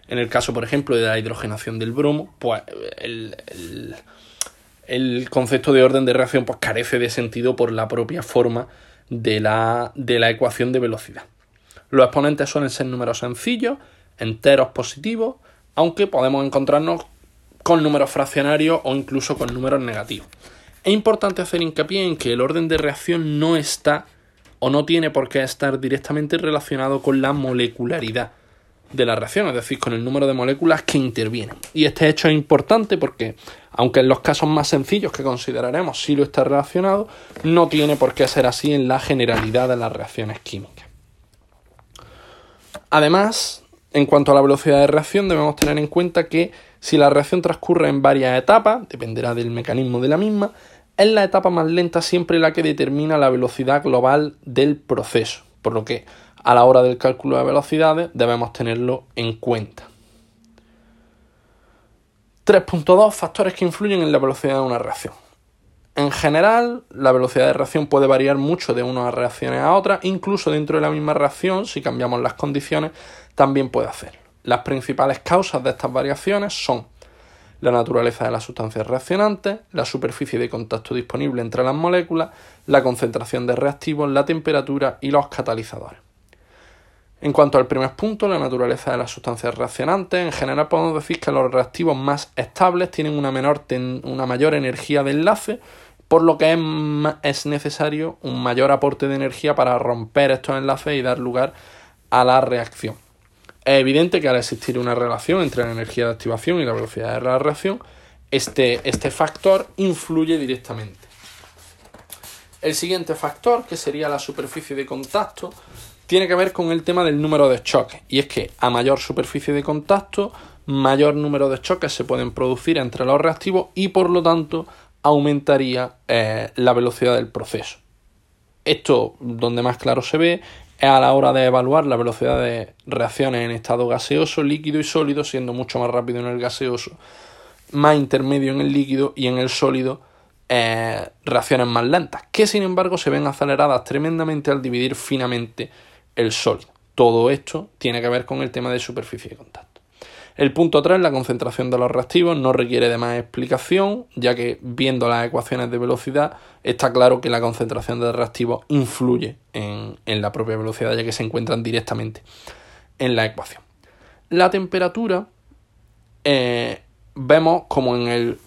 En 0.08 0.18
el 0.18 0.30
caso, 0.30 0.54
por 0.54 0.64
ejemplo, 0.64 0.96
de 0.96 1.02
la 1.02 1.18
hidrogenación 1.18 1.78
del 1.78 1.92
bromo, 1.92 2.34
pues 2.38 2.62
el, 2.96 3.36
concepto 5.28 5.74
de 5.74 5.82
orden 5.82 6.06
de 6.06 6.14
reacción 6.14 6.46
pues, 6.46 6.56
carece 6.58 6.98
de 6.98 7.10
sentido 7.10 7.54
por 7.54 7.70
la 7.70 7.86
propia 7.86 8.22
forma 8.22 8.68
de 9.10 9.40
la, 9.40 9.92
de 9.94 10.18
la 10.18 10.30
ecuación 10.30 10.72
de 10.72 10.78
velocidad. 10.78 11.24
Los 11.90 12.06
exponentes 12.06 12.48
suelen 12.48 12.70
ser 12.70 12.86
números 12.86 13.18
sencillos, 13.18 13.76
enteros 14.16 14.68
positivos, 14.68 15.36
aunque 15.74 16.06
podemos 16.06 16.44
encontrarnos 16.44 17.06
con 17.62 17.82
números 17.82 18.10
fraccionarios 18.10 18.80
o 18.84 18.94
incluso 18.94 19.38
con 19.38 19.52
números 19.54 19.80
negativos. 19.80 20.26
Es 20.84 20.92
importante 20.92 21.42
hacer 21.42 21.62
hincapié 21.62 22.04
en 22.04 22.16
que 22.16 22.32
el 22.32 22.40
orden 22.40 22.66
de 22.68 22.76
reacción 22.76 23.38
no 23.38 23.56
está 23.56 24.06
o 24.58 24.70
no 24.70 24.84
tiene 24.84 25.10
por 25.10 25.28
qué 25.28 25.42
estar 25.42 25.80
directamente 25.80 26.38
relacionado 26.38 27.02
con 27.02 27.22
la 27.22 27.32
molecularidad 27.32 28.32
de 28.92 29.06
la 29.06 29.16
reacción, 29.16 29.48
es 29.48 29.54
decir, 29.54 29.78
con 29.78 29.92
el 29.92 30.04
número 30.04 30.26
de 30.26 30.34
moléculas 30.34 30.82
que 30.82 30.98
intervienen. 30.98 31.56
Y 31.72 31.84
este 31.86 32.08
hecho 32.08 32.28
es 32.28 32.34
importante 32.34 32.98
porque, 32.98 33.36
aunque 33.70 34.00
en 34.00 34.08
los 34.08 34.20
casos 34.20 34.48
más 34.48 34.68
sencillos 34.68 35.12
que 35.12 35.22
consideraremos 35.22 36.00
sí 36.00 36.14
lo 36.14 36.22
está 36.22 36.44
relacionado, 36.44 37.08
no 37.42 37.68
tiene 37.68 37.96
por 37.96 38.14
qué 38.14 38.28
ser 38.28 38.46
así 38.46 38.72
en 38.72 38.88
la 38.88 39.00
generalidad 39.00 39.68
de 39.68 39.76
las 39.76 39.92
reacciones 39.92 40.40
químicas. 40.40 40.86
Además, 42.90 43.61
en 43.92 44.06
cuanto 44.06 44.32
a 44.32 44.34
la 44.34 44.40
velocidad 44.40 44.80
de 44.80 44.86
reacción, 44.86 45.28
debemos 45.28 45.56
tener 45.56 45.78
en 45.78 45.86
cuenta 45.86 46.28
que 46.28 46.52
si 46.80 46.96
la 46.96 47.10
reacción 47.10 47.42
transcurre 47.42 47.88
en 47.88 48.02
varias 48.02 48.38
etapas, 48.38 48.88
dependerá 48.88 49.34
del 49.34 49.50
mecanismo 49.50 50.00
de 50.00 50.08
la 50.08 50.16
misma, 50.16 50.52
es 50.96 51.06
la 51.06 51.24
etapa 51.24 51.50
más 51.50 51.66
lenta 51.66 52.02
siempre 52.02 52.38
la 52.38 52.52
que 52.52 52.62
determina 52.62 53.18
la 53.18 53.30
velocidad 53.30 53.82
global 53.82 54.36
del 54.44 54.76
proceso, 54.76 55.42
por 55.62 55.72
lo 55.72 55.84
que 55.84 56.04
a 56.42 56.54
la 56.54 56.64
hora 56.64 56.82
del 56.82 56.98
cálculo 56.98 57.36
de 57.38 57.44
velocidades 57.44 58.10
debemos 58.14 58.52
tenerlo 58.52 59.04
en 59.16 59.36
cuenta. 59.36 59.88
3.2 62.44 63.12
factores 63.12 63.54
que 63.54 63.64
influyen 63.64 64.02
en 64.02 64.10
la 64.10 64.18
velocidad 64.18 64.54
de 64.54 64.60
una 64.60 64.78
reacción. 64.78 65.14
En 65.94 66.10
general, 66.10 66.84
la 66.90 67.12
velocidad 67.12 67.46
de 67.46 67.52
reacción 67.52 67.86
puede 67.86 68.06
variar 68.06 68.38
mucho 68.38 68.72
de 68.72 68.82
unas 68.82 69.12
reacciones 69.12 69.60
a 69.60 69.74
otras, 69.74 70.00
incluso 70.04 70.50
dentro 70.50 70.78
de 70.78 70.82
la 70.82 70.90
misma 70.90 71.12
reacción, 71.12 71.66
si 71.66 71.82
cambiamos 71.82 72.20
las 72.22 72.32
condiciones, 72.34 72.92
también 73.34 73.68
puede 73.68 73.88
hacerlo. 73.88 74.20
Las 74.42 74.60
principales 74.60 75.18
causas 75.18 75.62
de 75.62 75.70
estas 75.70 75.92
variaciones 75.92 76.54
son 76.54 76.86
la 77.60 77.70
naturaleza 77.70 78.24
de 78.24 78.30
las 78.30 78.42
sustancias 78.42 78.86
reaccionantes, 78.86 79.60
la 79.72 79.84
superficie 79.84 80.38
de 80.38 80.48
contacto 80.48 80.94
disponible 80.94 81.42
entre 81.42 81.62
las 81.62 81.74
moléculas, 81.74 82.30
la 82.66 82.82
concentración 82.82 83.46
de 83.46 83.54
reactivos, 83.54 84.10
la 84.10 84.24
temperatura 84.24 84.98
y 85.00 85.10
los 85.10 85.28
catalizadores. 85.28 86.00
En 87.20 87.32
cuanto 87.32 87.56
al 87.56 87.68
primer 87.68 87.92
punto, 87.92 88.26
la 88.26 88.40
naturaleza 88.40 88.90
de 88.90 88.96
las 88.96 89.12
sustancias 89.12 89.54
reaccionantes, 89.54 90.26
en 90.26 90.32
general 90.32 90.66
podemos 90.66 90.94
decir 90.94 91.20
que 91.20 91.30
los 91.30 91.52
reactivos 91.52 91.96
más 91.96 92.32
estables 92.34 92.90
tienen 92.90 93.16
una, 93.16 93.30
menor 93.30 93.62
una 94.02 94.26
mayor 94.26 94.54
energía 94.54 95.04
de 95.04 95.12
enlace, 95.12 95.60
por 96.12 96.24
lo 96.24 96.36
que 96.36 96.52
es, 96.52 96.58
es 97.22 97.46
necesario 97.46 98.18
un 98.20 98.42
mayor 98.42 98.70
aporte 98.70 99.08
de 99.08 99.14
energía 99.14 99.54
para 99.54 99.78
romper 99.78 100.30
estos 100.30 100.58
enlaces 100.58 100.92
y 100.92 101.00
dar 101.00 101.18
lugar 101.18 101.54
a 102.10 102.22
la 102.22 102.42
reacción. 102.42 102.96
Es 103.64 103.80
evidente 103.80 104.20
que 104.20 104.28
al 104.28 104.36
existir 104.36 104.78
una 104.78 104.94
relación 104.94 105.40
entre 105.40 105.64
la 105.64 105.72
energía 105.72 106.04
de 106.04 106.12
activación 106.12 106.60
y 106.60 106.66
la 106.66 106.74
velocidad 106.74 107.14
de 107.14 107.22
la 107.22 107.38
reacción, 107.38 107.80
este, 108.30 108.86
este 108.86 109.10
factor 109.10 109.66
influye 109.78 110.36
directamente. 110.36 110.98
El 112.60 112.74
siguiente 112.74 113.14
factor, 113.14 113.64
que 113.64 113.78
sería 113.78 114.10
la 114.10 114.18
superficie 114.18 114.76
de 114.76 114.84
contacto, 114.84 115.48
tiene 116.06 116.28
que 116.28 116.34
ver 116.34 116.52
con 116.52 116.72
el 116.72 116.82
tema 116.82 117.04
del 117.04 117.22
número 117.22 117.48
de 117.48 117.62
choques. 117.62 118.02
Y 118.08 118.18
es 118.18 118.26
que 118.26 118.50
a 118.58 118.68
mayor 118.68 119.00
superficie 119.00 119.54
de 119.54 119.62
contacto, 119.62 120.30
mayor 120.66 121.14
número 121.14 121.48
de 121.48 121.60
choques 121.60 121.92
se 121.92 122.04
pueden 122.04 122.32
producir 122.32 122.76
entre 122.76 123.06
los 123.06 123.18
reactivos 123.18 123.68
y 123.74 123.88
por 123.88 124.10
lo 124.10 124.22
tanto 124.22 124.66
aumentaría 125.02 125.96
eh, 126.08 126.50
la 126.56 126.72
velocidad 126.72 127.16
del 127.16 127.28
proceso. 127.28 127.78
Esto, 128.64 129.16
donde 129.20 129.62
más 129.62 129.78
claro 129.78 130.02
se 130.02 130.18
ve, 130.18 130.40
es 130.78 130.88
a 130.88 131.00
la 131.00 131.12
hora 131.12 131.32
de 131.32 131.44
evaluar 131.44 131.86
la 131.86 131.96
velocidad 131.96 132.40
de 132.40 132.74
reacciones 132.86 133.44
en 133.44 133.50
estado 133.50 133.88
gaseoso, 133.88 134.42
líquido 134.42 134.78
y 134.80 134.84
sólido, 134.84 135.24
siendo 135.24 135.52
mucho 135.52 135.78
más 135.78 135.90
rápido 135.90 136.20
en 136.20 136.26
el 136.26 136.40
gaseoso, 136.40 136.92
más 137.72 137.96
intermedio 137.96 138.52
en 138.52 138.60
el 138.60 138.72
líquido 138.72 139.12
y 139.16 139.26
en 139.26 139.38
el 139.38 139.48
sólido 139.48 140.02
eh, 140.48 141.08
reacciones 141.24 141.66
más 141.66 141.84
lentas, 141.84 142.24
que 142.30 142.46
sin 142.46 142.62
embargo 142.62 142.98
se 142.98 143.10
ven 143.10 143.26
aceleradas 143.26 143.84
tremendamente 143.84 144.50
al 144.50 144.60
dividir 144.60 144.94
finamente 144.94 145.70
el 146.14 146.30
sólido. 146.30 146.68
Todo 146.94 147.30
esto 147.30 147.70
tiene 147.78 148.02
que 148.02 148.08
ver 148.08 148.26
con 148.26 148.42
el 148.42 148.50
tema 148.50 148.70
de 148.70 148.78
superficie 148.78 149.30
de 149.30 149.36
contacto. 149.36 149.71
El 150.36 150.52
punto 150.52 150.82
3, 150.82 151.00
la 151.00 151.10
concentración 151.10 151.70
de 151.70 151.78
los 151.78 151.90
reactivos, 151.90 152.36
no 152.36 152.52
requiere 152.52 152.88
de 152.88 152.98
más 152.98 153.18
explicación, 153.18 154.06
ya 154.16 154.34
que 154.34 154.58
viendo 154.62 155.08
las 155.08 155.26
ecuaciones 155.26 155.70
de 155.70 155.78
velocidad 155.78 156.36
está 156.62 156.92
claro 156.92 157.20
que 157.20 157.28
la 157.28 157.40
concentración 157.40 158.00
de 158.00 158.12
reactivos 158.12 158.64
influye 158.68 159.36
en, 159.52 159.96
la 160.06 160.32
propia 160.32 160.56
velocidad, 160.56 160.94
ya 160.94 161.04
que 161.04 161.12
se 161.12 161.22
encuentran 161.22 161.62
directamente 161.62 162.22
en 162.98 163.14
la 163.14 163.26
ecuación. 163.26 163.62
La 164.30 164.50
temperatura, 164.50 165.26
eh, 166.24 166.80
vemos 167.14 167.64
como 167.68 167.96
en 167.96 168.08
el 168.08 168.38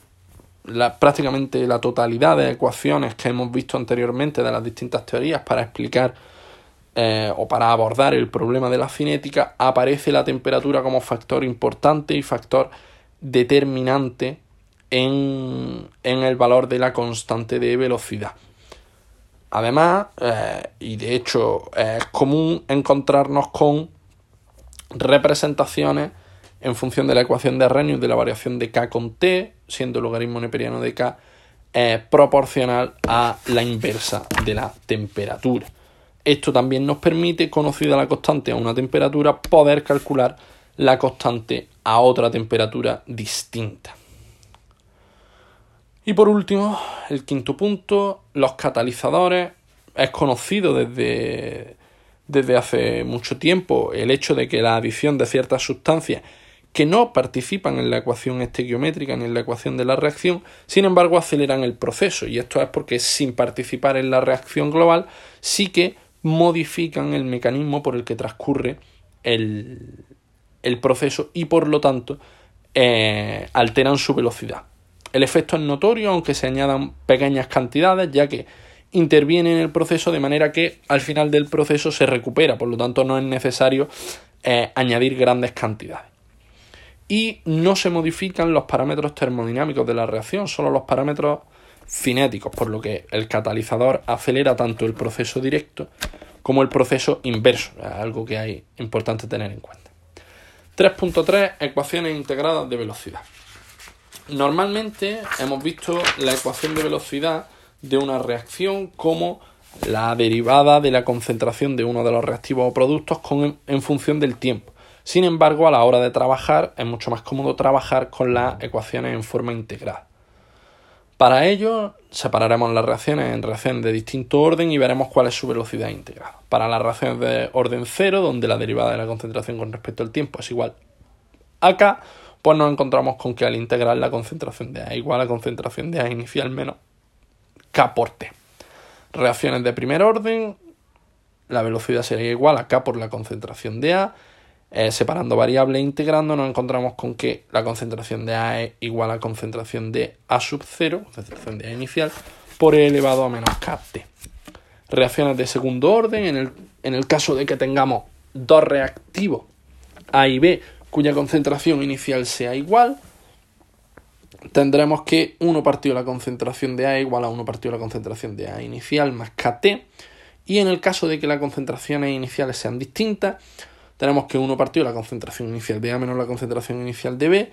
prácticamente 1.00 1.68
la 1.68 1.80
totalidad 1.80 2.38
de 2.38 2.52
ecuaciones 2.52 3.14
que 3.14 3.30
hemos 3.30 3.52
visto 3.52 3.78
anteriormente 3.78 4.42
de 4.42 4.52
las 4.52 4.64
distintas 4.64 5.06
teorías 5.06 5.42
para 5.44 5.62
explicar 5.62 6.16
eh, 6.98 7.30
o 7.36 7.46
para 7.50 7.74
abordar 7.74 8.14
el 8.14 8.30
problema 8.30 8.70
de 8.70 8.78
la 8.78 8.88
cinética, 8.88 9.56
aparece 9.58 10.14
la 10.14 10.24
temperatura 10.24 10.82
como 10.82 11.02
factor 11.02 11.44
importante 11.44 12.16
y 12.16 12.24
factor 12.24 12.70
determinante 13.20 14.40
en, 14.90 15.90
el 16.04 16.36
valor 16.38 16.70
de 16.70 16.80
la 16.80 16.94
constante 16.94 17.60
de 17.60 17.76
velocidad. 17.76 18.32
Además, 19.52 20.08
eh, 20.22 20.70
y 20.80 20.96
de 20.96 21.16
hecho 21.16 21.70
es 21.76 22.06
común 22.06 22.64
encontrarnos 22.70 23.50
con 23.50 23.90
representaciones 24.92 26.12
en 26.62 26.76
función 26.76 27.08
de 27.08 27.16
la 27.16 27.22
ecuación 27.22 27.60
de 27.60 27.66
Arrhenius 27.66 28.00
de 28.00 28.08
la 28.08 28.16
variación 28.16 28.58
de 28.58 28.72
k 28.72 28.90
con 28.90 29.16
t, 29.16 29.54
siendo 29.68 30.00
el 30.00 30.04
logaritmo 30.04 30.40
neperiano 30.40 30.80
de 30.80 30.94
k 30.94 31.18
proporcional 32.10 32.94
a 33.06 33.38
la 33.48 33.62
inversa 33.64 34.26
de 34.46 34.54
la 34.54 34.74
temperatura. 34.86 35.68
Esto 36.26 36.52
también 36.52 36.88
nos 36.88 36.98
permite, 36.98 37.52
conocida 37.52 37.96
la 37.96 38.08
constante 38.08 38.52
a 38.52 38.56
una 38.56 38.74
temperatura, 38.74 39.40
poder 39.40 39.84
calcular 39.84 40.36
la 40.78 40.98
constante 40.98 41.68
a 41.84 42.00
otra 42.00 42.32
temperatura 42.32 43.04
distinta. 43.06 43.96
Y 46.04 46.14
por 46.14 46.28
último, 46.28 46.80
el 47.10 47.26
quinto 47.26 47.56
punto, 47.56 48.24
los 48.34 48.54
catalizadores. 48.54 49.52
Es 49.96 50.10
conocido 50.10 50.74
desde, 50.74 51.78
desde 52.28 52.58
hace 52.58 53.04
mucho 53.04 53.38
tiempo 53.38 53.94
el 53.94 54.12
hecho 54.12 54.36
de 54.36 54.50
que 54.50 54.62
la 54.62 54.76
adición 54.76 55.18
de 55.18 55.26
ciertas 55.26 55.64
sustancias 55.64 56.22
que 56.74 56.86
no 56.86 57.14
participan 57.14 57.80
en 57.80 57.90
la 57.90 58.00
ecuación 58.00 58.42
estequiométrica 58.42 59.16
ni 59.16 59.24
en 59.24 59.34
la 59.34 59.40
ecuación 59.40 59.78
de 59.78 59.86
la 59.86 59.96
reacción, 59.96 60.44
sin 60.66 60.84
embargo 60.84 61.18
aceleran 61.18 61.64
el 61.64 61.74
proceso. 61.74 62.28
Y 62.28 62.38
esto 62.38 62.62
es 62.62 62.68
porque 62.68 63.00
sin 63.00 63.32
participar 63.34 63.96
en 63.96 64.10
la 64.10 64.20
reacción 64.20 64.72
global 64.72 65.06
sí 65.40 65.70
que 65.70 65.96
modifican 66.26 67.14
el 67.14 67.24
mecanismo 67.24 67.84
por 67.84 67.96
el 67.96 68.04
que 68.04 68.16
transcurre 68.16 68.80
el, 69.22 70.08
proceso 70.82 71.30
y 71.36 71.46
por 71.46 71.68
lo 71.68 71.80
tanto 71.80 72.18
eh, 72.74 73.48
alteran 73.54 74.00
su 74.00 74.16
velocidad. 74.16 74.64
El 75.14 75.22
efecto 75.22 75.56
es 75.56 75.62
notorio 75.62 76.10
aunque 76.10 76.34
se 76.34 76.48
añadan 76.48 76.94
pequeñas 77.06 77.46
cantidades 77.46 78.10
ya 78.12 78.28
que 78.28 78.48
interviene 78.92 79.54
en 79.54 79.60
el 79.60 79.70
proceso 79.70 80.12
de 80.12 80.20
manera 80.20 80.52
que 80.52 80.80
al 80.88 81.00
final 81.00 81.30
del 81.30 81.46
proceso 81.46 81.92
se 81.92 82.08
recupera, 82.08 82.58
por 82.58 82.70
lo 82.70 82.78
tanto 82.78 83.04
no 83.04 83.20
es 83.20 83.24
necesario 83.24 83.88
eh, 84.42 84.72
añadir 84.74 85.16
grandes 85.16 85.52
cantidades. 85.52 86.08
Y 87.08 87.42
no 87.46 87.76
se 87.76 87.92
modifican 87.92 88.52
los 88.52 88.64
parámetros 88.64 89.14
termodinámicos 89.14 89.86
de 89.86 89.94
la 89.94 90.08
reacción, 90.08 90.48
solo 90.48 90.72
los 90.72 90.84
parámetros 90.84 91.42
cinéticos, 91.88 92.52
por 92.56 92.70
lo 92.70 92.82
que 92.82 93.06
el 93.12 93.28
catalizador 93.28 94.04
acelera 94.06 94.56
tanto 94.56 94.86
el 94.86 94.94
proceso 94.94 95.40
directo 95.40 95.88
como 96.42 96.62
el 96.62 96.70
proceso 96.70 97.22
inverso, 97.24 97.72
algo 97.82 98.26
que 98.26 98.38
hay 98.38 98.64
importante 98.78 99.28
tener 99.28 99.52
en 99.52 99.60
cuenta. 99.60 99.92
3.3 100.78 101.54
Ecuaciones 101.60 102.16
integradas 102.16 102.70
de 102.70 102.76
velocidad. 102.76 103.22
Normalmente 104.28 105.22
hemos 105.40 105.64
visto 105.64 106.02
la 106.18 106.34
ecuación 106.34 106.76
de 106.76 106.84
velocidad 106.84 107.48
de 107.82 107.98
una 107.98 108.20
reacción 108.20 108.88
como 108.88 109.40
la 109.88 110.16
derivada 110.16 110.82
de 110.82 110.92
la 110.92 111.06
concentración 111.06 111.76
de 111.76 111.84
uno 111.84 112.04
de 112.04 112.12
los 112.12 112.24
reactivos 112.24 112.70
o 112.70 112.74
productos 112.74 113.20
en 113.68 113.82
función 113.82 114.20
del 114.20 114.38
tiempo. 114.38 114.74
Sin 115.04 115.24
embargo, 115.24 115.68
a 115.68 115.72
la 115.72 115.84
hora 115.84 116.00
de 116.00 116.10
trabajar 116.10 116.74
es 116.78 116.86
mucho 116.86 117.12
más 117.12 117.22
cómodo 117.22 117.56
trabajar 117.56 118.10
con 118.10 118.34
las 118.34 118.62
ecuaciones 118.64 119.14
en 119.14 119.24
forma 119.24 119.54
integral. 119.54 120.04
Para 121.18 121.46
ello, 121.46 121.94
separaremos 122.12 122.74
las 122.74 122.84
reacciones 122.84 123.34
en 123.34 123.42
reacciones 123.42 123.84
de 123.84 123.94
distinto 123.94 124.42
orden 124.42 124.72
y 124.72 124.78
veremos 124.78 125.08
cuál 125.08 125.28
es 125.28 125.36
su 125.36 125.48
velocidad 125.48 125.88
integrada. 125.88 126.40
Para 126.50 126.68
las 126.68 126.82
reacciones 126.82 127.20
de 127.20 127.50
orden 127.54 127.86
cero, 127.86 128.22
donde 128.22 128.50
la 128.50 128.58
derivada 128.58 128.92
de 128.92 128.98
la 128.98 129.08
concentración 129.08 129.58
con 129.58 129.72
respecto 129.72 130.04
al 130.04 130.12
tiempo 130.12 130.40
es 130.42 130.52
igual 130.52 130.74
a 131.62 131.78
K, 131.78 132.02
pues 132.42 132.58
nos 132.58 132.72
encontramos 132.72 133.16
con 133.16 133.34
que 133.34 133.46
al 133.46 133.56
integrar 133.56 133.96
la 133.98 134.12
concentración 134.12 134.74
de 134.74 134.84
A 134.84 134.94
igual 134.94 135.22
a 135.22 135.28
concentración 135.28 135.90
de 135.90 136.02
A 136.02 136.10
inicial 136.10 136.50
menos 136.50 136.76
K 137.72 137.94
por 137.94 138.10
T. 138.10 138.32
Reacciones 139.14 139.64
de 139.64 139.72
primer 139.72 140.04
orden, 140.04 140.58
la 141.48 141.62
velocidad 141.62 142.04
sería 142.04 142.30
igual 142.30 142.58
a 142.58 142.68
K 142.68 142.84
por 142.84 142.98
la 142.98 143.10
concentración 143.10 143.80
de 143.80 143.94
A 143.94 144.16
eh, 144.76 144.92
separando 144.92 145.38
variables 145.38 145.80
e 145.80 145.84
integrando, 145.84 146.36
nos 146.36 146.50
encontramos 146.50 146.96
con 146.96 147.16
que 147.16 147.46
la 147.54 147.64
concentración 147.64 148.26
de 148.26 148.36
A 148.36 148.62
es 148.62 148.74
igual 148.82 149.10
a 149.10 149.22
concentración 149.22 149.94
de 149.94 150.18
A 150.28 150.42
sub 150.42 150.64
0, 150.68 151.04
concentración 151.06 151.58
de 151.58 151.68
A 151.68 151.72
inicial, 151.72 152.12
por 152.58 152.76
E 152.76 152.86
elevado 152.86 153.24
a 153.24 153.30
menos 153.30 153.50
KT. 153.58 154.04
Reacciones 154.90 155.38
de 155.38 155.48
segundo 155.48 155.94
orden, 155.94 156.26
en 156.26 156.36
el, 156.36 156.52
en 156.84 156.94
el 156.94 157.08
caso 157.08 157.36
de 157.36 157.46
que 157.46 157.56
tengamos 157.56 158.04
dos 158.34 158.66
reactivos 158.66 159.44
A 160.12 160.28
y 160.28 160.40
B 160.40 160.62
cuya 160.90 161.14
concentración 161.14 161.82
inicial 161.82 162.26
sea 162.26 162.54
igual, 162.54 162.98
tendremos 164.52 165.04
que 165.04 165.38
1 165.40 165.64
partido 165.64 165.96
la 165.96 166.04
concentración 166.04 166.76
de 166.76 166.86
A 166.86 167.00
igual 167.00 167.24
a 167.24 167.30
1 167.30 167.46
partido 167.46 167.72
la 167.72 167.80
concentración 167.80 168.36
de 168.36 168.50
A 168.50 168.62
inicial 168.62 169.14
más 169.14 169.30
KT. 169.30 169.86
Y 170.46 170.60
en 170.60 170.68
el 170.68 170.82
caso 170.82 171.08
de 171.08 171.18
que 171.18 171.28
las 171.28 171.40
concentraciones 171.40 172.12
iniciales 172.12 172.58
sean 172.58 172.78
distintas, 172.78 173.38
tenemos 173.98 174.26
que 174.26 174.38
1 174.38 174.58
partido 174.58 174.86
la 174.86 174.94
concentración 174.94 175.50
inicial 175.50 175.82
de 175.82 175.92
A 175.92 176.00
menos 176.00 176.18
la 176.18 176.26
concentración 176.26 176.82
inicial 176.82 177.18
de 177.18 177.30
B 177.30 177.52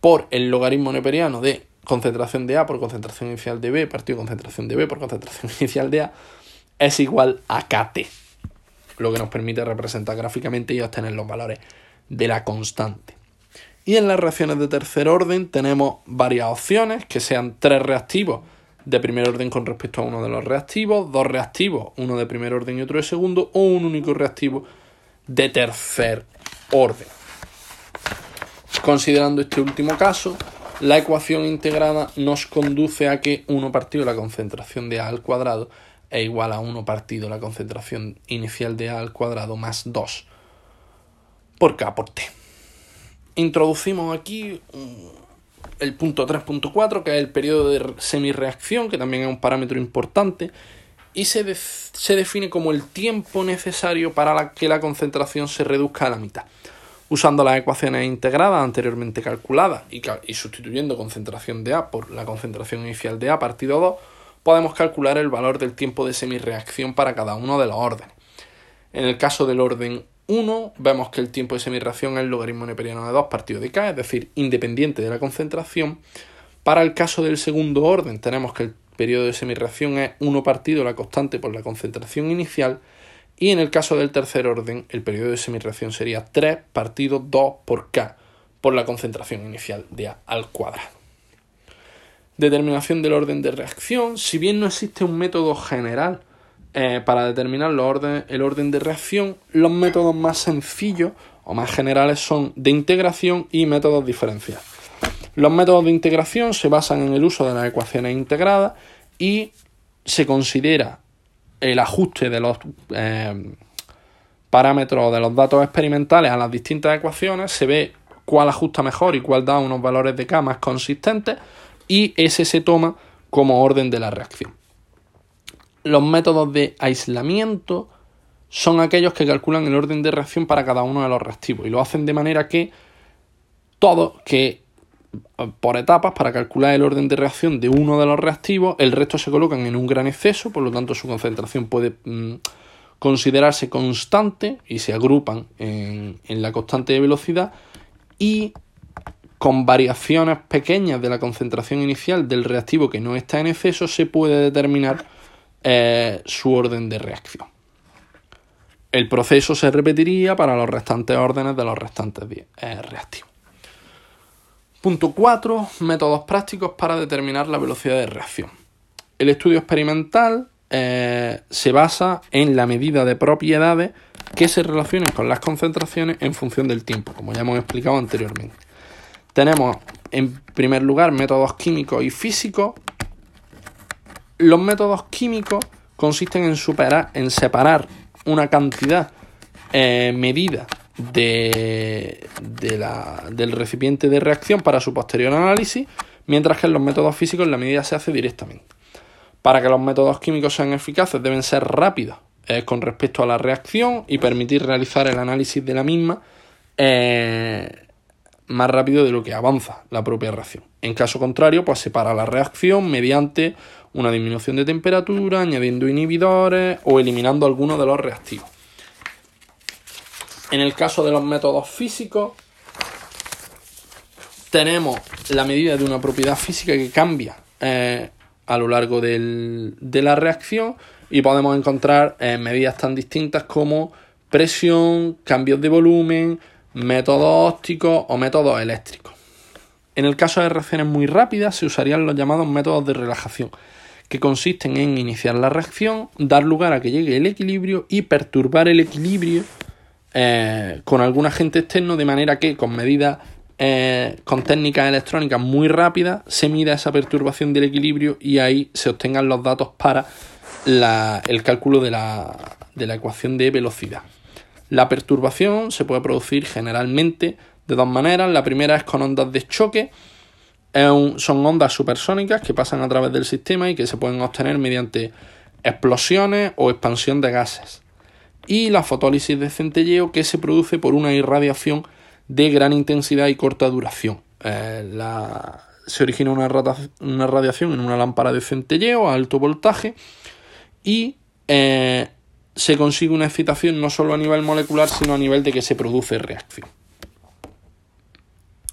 por 0.00 0.26
el 0.30 0.50
logaritmo 0.50 0.92
neperiano 0.92 1.40
de 1.40 1.66
concentración 1.84 2.46
de 2.46 2.56
A 2.56 2.66
por 2.66 2.80
concentración 2.80 3.30
inicial 3.30 3.60
de 3.60 3.70
B 3.70 3.86
partido 3.86 4.18
concentración 4.18 4.68
de 4.68 4.76
B 4.76 4.86
por 4.86 4.98
concentración 4.98 5.52
inicial 5.60 5.90
de 5.90 6.02
A 6.02 6.12
es 6.78 7.00
igual 7.00 7.40
a 7.48 7.62
KT, 7.62 8.06
lo 8.98 9.12
que 9.12 9.18
nos 9.18 9.28
permite 9.28 9.64
representar 9.64 10.16
gráficamente 10.16 10.74
y 10.74 10.80
obtener 10.80 11.12
los 11.12 11.26
valores 11.26 11.60
de 12.08 12.28
la 12.28 12.44
constante. 12.44 13.14
Y 13.84 13.96
en 13.96 14.08
las 14.08 14.18
reacciones 14.18 14.58
de 14.58 14.68
tercer 14.68 15.08
orden 15.08 15.48
tenemos 15.48 15.96
varias 16.06 16.48
opciones, 16.48 17.04
que 17.06 17.20
sean 17.20 17.54
tres 17.58 17.82
reactivos 17.82 18.40
de 18.84 19.00
primer 19.00 19.28
orden 19.28 19.50
con 19.50 19.66
respecto 19.66 20.00
a 20.00 20.04
uno 20.04 20.22
de 20.22 20.28
los 20.28 20.44
reactivos, 20.44 21.10
dos 21.12 21.26
reactivos, 21.26 21.92
uno 21.96 22.16
de 22.16 22.26
primer 22.26 22.54
orden 22.54 22.78
y 22.78 22.82
otro 22.82 22.96
de 22.96 23.02
segundo, 23.02 23.50
o 23.52 23.60
un 23.60 23.84
único 23.84 24.14
reactivo 24.14 24.64
de 25.26 25.48
tercer 25.48 26.24
orden. 26.70 27.08
Considerando 28.82 29.40
este 29.40 29.60
último 29.60 29.96
caso, 29.96 30.36
la 30.80 30.98
ecuación 30.98 31.44
integrada 31.46 32.10
nos 32.16 32.46
conduce 32.46 33.08
a 33.08 33.20
que 33.20 33.44
1 33.46 33.72
partido 33.72 34.04
la 34.04 34.14
concentración 34.14 34.90
de 34.90 35.00
A 35.00 35.08
al 35.08 35.22
cuadrado 35.22 35.70
es 36.10 36.24
igual 36.24 36.52
a 36.52 36.60
1 36.60 36.84
partido 36.84 37.28
la 37.28 37.40
concentración 37.40 38.18
inicial 38.26 38.76
de 38.76 38.90
A 38.90 38.98
al 38.98 39.12
cuadrado 39.12 39.56
más 39.56 39.84
2 39.86 40.26
por 41.58 41.76
K 41.76 41.94
por 41.94 42.10
T. 42.10 42.22
Introducimos 43.36 44.16
aquí 44.16 44.60
el 45.78 45.94
punto 45.94 46.26
3.4, 46.26 47.02
que 47.02 47.16
es 47.16 47.18
el 47.18 47.30
periodo 47.30 47.70
de 47.70 47.94
semirreacción, 47.98 48.88
que 48.88 48.98
también 48.98 49.22
es 49.22 49.28
un 49.28 49.40
parámetro 49.40 49.78
importante, 49.78 50.50
y 51.14 51.26
se, 51.26 51.44
define 51.44 52.50
como 52.50 52.72
el 52.72 52.82
tiempo 52.82 53.44
necesario 53.44 54.12
para 54.12 54.52
que 54.52 54.68
la 54.68 54.80
concentración 54.80 55.48
se 55.48 55.64
reduzca 55.64 56.06
a 56.06 56.10
la 56.10 56.16
mitad. 56.16 56.44
Usando 57.08 57.44
las 57.44 57.56
ecuaciones 57.56 58.04
integradas 58.04 58.64
anteriormente 58.64 59.22
calculadas 59.22 59.84
y, 59.90 60.02
y 60.26 60.34
sustituyendo 60.34 60.96
concentración 60.96 61.62
de 61.62 61.74
A 61.74 61.90
por 61.90 62.10
la 62.10 62.24
concentración 62.24 62.82
inicial 62.82 63.18
de 63.20 63.30
A 63.30 63.38
partido 63.38 63.78
2, 63.78 63.94
podemos 64.42 64.74
calcular 64.74 65.16
el 65.16 65.28
valor 65.28 65.58
del 65.58 65.74
tiempo 65.74 66.04
de 66.06 66.12
semirreacción 66.12 66.94
para 66.94 67.14
cada 67.14 67.36
uno 67.36 67.60
de 67.60 67.66
los 67.66 67.76
órdenes. 67.76 68.12
En 68.92 69.04
el 69.04 69.16
caso 69.16 69.46
del 69.46 69.60
orden 69.60 70.04
1, 70.26 70.74
vemos 70.78 71.10
que 71.10 71.20
el 71.20 71.30
tiempo 71.30 71.54
de 71.54 71.60
semirreacción 71.60 72.14
es 72.14 72.20
el 72.20 72.28
logaritmo 72.28 72.66
neperiano 72.66 73.06
de 73.06 73.12
2 73.12 73.26
partido 73.26 73.60
de 73.60 73.70
K, 73.70 73.90
es 73.90 73.96
decir, 73.96 74.30
independiente 74.34 75.02
de 75.02 75.10
la 75.10 75.18
concentración. 75.18 75.98
Para 76.64 76.82
el 76.82 76.94
caso 76.94 77.22
del 77.22 77.36
segundo 77.36 77.84
orden, 77.84 78.18
tenemos 78.18 78.54
que 78.54 78.62
el 78.64 78.74
periodo 78.96 79.26
de 79.26 79.32
semirreacción 79.32 79.98
es 79.98 80.12
1 80.20 80.42
partido 80.42 80.84
la 80.84 80.94
constante 80.94 81.38
por 81.38 81.54
la 81.54 81.62
concentración 81.62 82.30
inicial 82.30 82.80
y 83.36 83.50
en 83.50 83.58
el 83.58 83.70
caso 83.70 83.96
del 83.96 84.10
tercer 84.10 84.46
orden 84.46 84.86
el 84.88 85.02
periodo 85.02 85.30
de 85.30 85.36
semirreacción 85.36 85.92
sería 85.92 86.24
3 86.24 86.58
partido 86.72 87.18
2 87.18 87.54
por 87.64 87.90
K 87.90 88.16
por 88.60 88.74
la 88.74 88.84
concentración 88.84 89.44
inicial 89.44 89.84
de 89.90 90.08
A 90.08 90.18
al 90.26 90.48
cuadrado. 90.48 90.88
Determinación 92.36 93.02
del 93.02 93.12
orden 93.12 93.42
de 93.42 93.50
reacción. 93.50 94.18
Si 94.18 94.38
bien 94.38 94.58
no 94.58 94.66
existe 94.66 95.04
un 95.04 95.18
método 95.18 95.54
general 95.54 96.22
eh, 96.72 97.00
para 97.04 97.26
determinar 97.26 97.70
el 97.70 98.42
orden 98.42 98.70
de 98.70 98.78
reacción, 98.80 99.36
los 99.52 99.70
métodos 99.70 100.14
más 100.14 100.38
sencillos 100.38 101.12
o 101.44 101.54
más 101.54 101.70
generales 101.70 102.20
son 102.20 102.52
de 102.56 102.70
integración 102.70 103.48
y 103.52 103.66
métodos 103.66 104.04
diferenciales. 104.04 104.73
Los 105.36 105.50
métodos 105.50 105.84
de 105.84 105.90
integración 105.90 106.54
se 106.54 106.68
basan 106.68 107.02
en 107.02 107.14
el 107.14 107.24
uso 107.24 107.46
de 107.46 107.54
las 107.54 107.66
ecuaciones 107.66 108.12
integradas 108.12 108.74
y 109.18 109.52
se 110.04 110.26
considera 110.26 111.00
el 111.60 111.78
ajuste 111.78 112.30
de 112.30 112.40
los 112.40 112.58
eh, 112.90 113.54
parámetros 114.50 115.12
de 115.12 115.20
los 115.20 115.34
datos 115.34 115.64
experimentales 115.64 116.30
a 116.30 116.36
las 116.36 116.50
distintas 116.50 116.96
ecuaciones, 116.96 117.50
se 117.50 117.66
ve 117.66 117.92
cuál 118.24 118.48
ajusta 118.48 118.82
mejor 118.82 119.16
y 119.16 119.20
cuál 119.20 119.44
da 119.44 119.58
unos 119.58 119.82
valores 119.82 120.16
de 120.16 120.26
K 120.26 120.42
más 120.42 120.58
consistentes 120.58 121.36
y 121.88 122.14
ese 122.16 122.44
se 122.44 122.60
toma 122.60 122.96
como 123.30 123.62
orden 123.62 123.90
de 123.90 124.00
la 124.00 124.10
reacción. 124.10 124.54
Los 125.82 126.02
métodos 126.02 126.52
de 126.52 126.76
aislamiento 126.78 127.88
son 128.48 128.80
aquellos 128.80 129.12
que 129.12 129.26
calculan 129.26 129.66
el 129.66 129.74
orden 129.74 130.02
de 130.02 130.10
reacción 130.10 130.46
para 130.46 130.64
cada 130.64 130.82
uno 130.82 131.02
de 131.02 131.08
los 131.08 131.20
reactivos 131.20 131.66
y 131.66 131.70
lo 131.70 131.80
hacen 131.80 132.06
de 132.06 132.12
manera 132.12 132.46
que 132.48 132.70
todos, 133.78 134.22
que 134.24 134.63
por 135.60 135.76
etapas 135.76 136.12
para 136.12 136.32
calcular 136.32 136.74
el 136.74 136.82
orden 136.82 137.08
de 137.08 137.16
reacción 137.16 137.60
de 137.60 137.68
uno 137.68 137.98
de 137.98 138.06
los 138.06 138.18
reactivos, 138.18 138.76
el 138.78 138.92
resto 138.92 139.18
se 139.18 139.30
colocan 139.30 139.66
en 139.66 139.76
un 139.76 139.86
gran 139.86 140.06
exceso, 140.06 140.50
por 140.50 140.62
lo 140.62 140.70
tanto 140.70 140.94
su 140.94 141.08
concentración 141.08 141.66
puede 141.66 141.94
mm, 142.04 142.34
considerarse 142.98 143.68
constante 143.68 144.58
y 144.66 144.78
se 144.78 144.92
agrupan 144.92 145.46
en, 145.58 146.20
en 146.26 146.42
la 146.42 146.52
constante 146.52 146.92
de 146.92 147.00
velocidad 147.00 147.52
y 148.18 148.52
con 149.38 149.66
variaciones 149.66 150.38
pequeñas 150.48 151.02
de 151.02 151.10
la 151.10 151.18
concentración 151.18 151.82
inicial 151.82 152.28
del 152.28 152.44
reactivo 152.44 152.88
que 152.88 153.00
no 153.00 153.14
está 153.14 153.40
en 153.40 153.48
exceso 153.48 153.86
se 153.86 154.06
puede 154.06 154.38
determinar 154.38 155.04
eh, 155.62 156.22
su 156.24 156.52
orden 156.52 156.88
de 156.88 156.98
reacción. 156.98 157.48
El 158.92 159.08
proceso 159.08 159.54
se 159.54 159.70
repetiría 159.70 160.36
para 160.36 160.56
los 160.56 160.68
restantes 160.68 161.16
órdenes 161.16 161.56
de 161.56 161.64
los 161.64 161.76
restantes 161.76 162.24
eh, 162.30 162.80
reactivos. 162.82 163.33
Punto 164.84 165.12
4. 165.12 165.66
Métodos 165.80 166.24
prácticos 166.24 166.72
para 166.76 166.96
determinar 166.96 167.48
la 167.48 167.56
velocidad 167.56 167.94
de 167.94 168.04
reacción. 168.04 168.50
El 169.18 169.30
estudio 169.30 169.56
experimental 169.56 170.50
eh, 170.68 171.40
se 171.48 171.72
basa 171.72 172.20
en 172.30 172.54
la 172.54 172.66
medida 172.66 173.06
de 173.06 173.16
propiedades 173.16 173.92
que 174.36 174.46
se 174.46 174.62
relacionan 174.62 175.10
con 175.12 175.26
las 175.26 175.40
concentraciones 175.40 176.18
en 176.20 176.34
función 176.34 176.68
del 176.68 176.84
tiempo, 176.84 177.14
como 177.14 177.32
ya 177.32 177.40
hemos 177.40 177.58
explicado 177.58 177.96
anteriormente. 177.96 178.54
Tenemos 179.32 179.78
en 180.10 180.34
primer 180.52 180.82
lugar 180.82 181.12
métodos 181.12 181.54
químicos 181.54 182.04
y 182.04 182.10
físicos. 182.10 182.74
Los 184.36 184.60
métodos 184.60 185.04
químicos 185.04 185.64
consisten 185.96 186.44
en, 186.44 186.56
en 187.14 187.30
separar 187.30 187.88
una 188.26 188.48
cantidad 188.48 189.12
eh, 189.72 190.12
medida 190.14 190.66
de, 190.96 192.26
del 193.30 193.52
recipiente 193.52 194.08
de 194.08 194.20
reacción 194.20 194.60
para 194.60 194.80
su 194.80 194.94
posterior 194.94 195.32
análisis, 195.32 195.86
mientras 196.26 196.58
que 196.58 196.66
en 196.66 196.72
los 196.72 196.82
métodos 196.82 197.16
físicos 197.16 197.46
la 197.46 197.58
medida 197.58 197.82
se 197.84 197.94
hace 197.94 198.12
directamente. 198.12 198.64
Para 199.42 199.60
que 199.60 199.68
los 199.68 199.80
métodos 199.80 200.20
químicos 200.20 200.54
sean 200.54 200.72
eficaces 200.72 201.22
deben 201.22 201.42
ser 201.42 201.64
rápidos 201.64 202.18
eh, 202.46 202.64
con 202.64 202.80
respecto 202.80 203.22
a 203.22 203.26
la 203.26 203.38
reacción 203.38 204.04
y 204.06 204.18
permitir 204.18 204.64
realizar 204.64 205.06
el 205.06 205.18
análisis 205.18 205.64
de 205.64 205.74
la 205.74 205.82
misma 205.82 206.22
eh, 206.76 207.84
más 208.46 208.70
rápido 208.70 209.04
de 209.04 209.10
lo 209.10 209.22
que 209.22 209.34
avanza 209.34 209.84
la 209.90 210.04
propia 210.04 210.30
reacción. 210.30 210.64
En 210.82 210.94
caso 210.94 211.18
contrario, 211.18 211.64
pues 211.64 211.78
se 211.78 211.90
para 211.90 212.14
la 212.14 212.26
reacción 212.26 212.90
mediante 212.90 213.54
una 213.94 214.10
disminución 214.10 214.56
de 214.56 214.64
temperatura, 214.64 215.40
añadiendo 215.40 215.88
inhibidores 215.88 216.78
o 216.84 217.00
eliminando 217.00 217.46
algunos 217.46 217.78
de 217.78 217.86
los 217.86 217.98
reactivos. 217.98 218.46
En 220.50 220.60
el 220.60 220.74
caso 220.74 221.04
de 221.04 221.10
los 221.10 221.22
métodos 221.22 221.68
físicos, 221.68 222.32
tenemos 224.50 225.00
la 225.30 225.44
medida 225.44 225.76
de 225.76 225.84
una 225.84 226.00
propiedad 226.00 226.36
física 226.36 226.74
que 226.74 226.90
cambia 226.90 227.36
eh, 227.60 228.10
a 228.46 228.58
lo 228.58 228.68
largo 228.68 229.00
de 229.00 230.00
la 230.02 230.14
reacción 230.14 230.76
y 231.10 231.22
podemos 231.22 231.56
encontrar 231.56 232.16
eh, 232.20 232.38
medidas 232.38 232.76
tan 232.76 232.94
distintas 232.94 233.44
como 233.44 233.92
presión, 234.30 235.16
cambios 235.24 235.60
de 235.60 235.68
volumen, 235.68 236.40
métodos 236.74 237.54
ópticos 237.54 238.04
o 238.08 238.16
métodos 238.16 238.60
eléctricos. 238.60 239.12
En 239.96 240.04
el 240.04 240.16
caso 240.16 240.40
de 240.40 240.48
reacciones 240.48 240.86
muy 240.86 241.06
rápidas 241.06 241.56
se 241.56 241.66
usarían 241.66 242.04
los 242.04 242.16
llamados 242.16 242.46
métodos 242.46 242.84
de 242.84 242.94
relajación, 242.94 243.50
que 244.08 244.18
consisten 244.18 244.76
en 244.76 244.98
iniciar 244.98 245.36
la 245.36 245.50
reacción, 245.50 246.08
dar 246.18 246.42
lugar 246.42 246.72
a 246.72 246.80
que 246.80 246.90
llegue 246.90 247.16
el 247.16 247.26
equilibrio 247.26 247.86
y 247.88 248.02
perturbar 248.02 248.68
el 248.68 248.80
equilibrio 248.80 249.44
eh, 250.16 250.80
con 250.84 251.00
algún 251.00 251.26
agente 251.26 251.58
externo 251.58 251.96
de 251.96 252.04
manera 252.04 252.38
que 252.38 252.56
con 252.56 252.74
medidas 252.74 253.18
eh, 253.58 254.20
con 254.24 254.42
técnicas 254.42 254.88
electrónicas 254.88 255.40
muy 255.40 255.68
rápidas 255.68 256.22
se 256.26 256.48
mida 256.48 256.72
esa 256.72 256.90
perturbación 256.90 257.52
del 257.52 257.64
equilibrio 257.64 258.16
y 258.20 258.38
ahí 258.38 258.70
se 258.74 258.90
obtengan 258.90 259.28
los 259.28 259.42
datos 259.42 259.70
para 259.76 260.06
el 260.66 261.42
cálculo 261.42 261.80
de 261.80 261.90
la, 261.90 262.36
ecuación 262.76 263.38
de 263.38 263.50
velocidad. 263.50 264.02
La 264.70 264.88
perturbación 264.88 265.70
se 265.70 265.84
puede 265.84 266.00
producir 266.00 266.46
generalmente 266.46 267.36
de 267.66 267.74
dos 267.76 267.86
maneras. 267.86 268.30
La 268.30 268.42
primera 268.42 268.76
es 268.76 268.84
con 268.84 269.02
ondas 269.02 269.30
de 269.30 269.42
choque. 269.46 269.90
son 270.72 271.46
ondas 271.46 271.72
supersónicas 271.72 272.40
que 272.40 272.54
pasan 272.54 272.82
a 272.82 272.88
través 272.88 273.12
del 273.12 273.24
sistema 273.24 273.68
y 273.68 273.74
que 273.74 273.86
se 273.86 273.96
pueden 273.96 274.20
obtener 274.20 274.58
mediante 274.58 275.12
explosiones 275.62 276.52
o 276.56 276.70
expansión 276.70 277.20
de 277.20 277.30
gases. 277.30 277.83
Y 278.46 278.70
la 278.70 278.82
fotólisis 278.82 279.38
de 279.38 279.50
centelleo 279.50 280.12
que 280.12 280.24
se 280.24 280.38
produce 280.38 280.78
por 280.78 280.94
una 280.94 281.12
irradiación 281.12 281.86
de 282.28 282.50
gran 282.50 282.72
intensidad 282.72 283.28
y 283.28 283.36
corta 283.36 283.68
duración. 283.68 284.20
Eh, 284.42 284.90
se 285.86 286.02
origina 286.02 286.30
una, 286.30 286.48
radiación 286.48 287.72
en 287.72 287.80
una 287.80 287.96
lámpara 287.96 288.32
de 288.32 288.40
centelleo 288.40 289.08
a 289.08 289.14
alto 289.14 289.38
voltaje 289.38 289.94
y 290.82 291.16
eh, 291.48 292.08
se 292.54 292.76
consigue 292.76 293.12
una 293.12 293.26
excitación 293.26 293.80
no 293.80 293.90
solo 293.90 294.14
a 294.14 294.16
nivel 294.16 294.42
molecular, 294.42 294.88
sino 294.88 295.14
a 295.14 295.18
nivel 295.18 295.42
de 295.42 295.52
que 295.52 295.62
se 295.62 295.74
produce 295.74 296.18
reacción. 296.18 296.68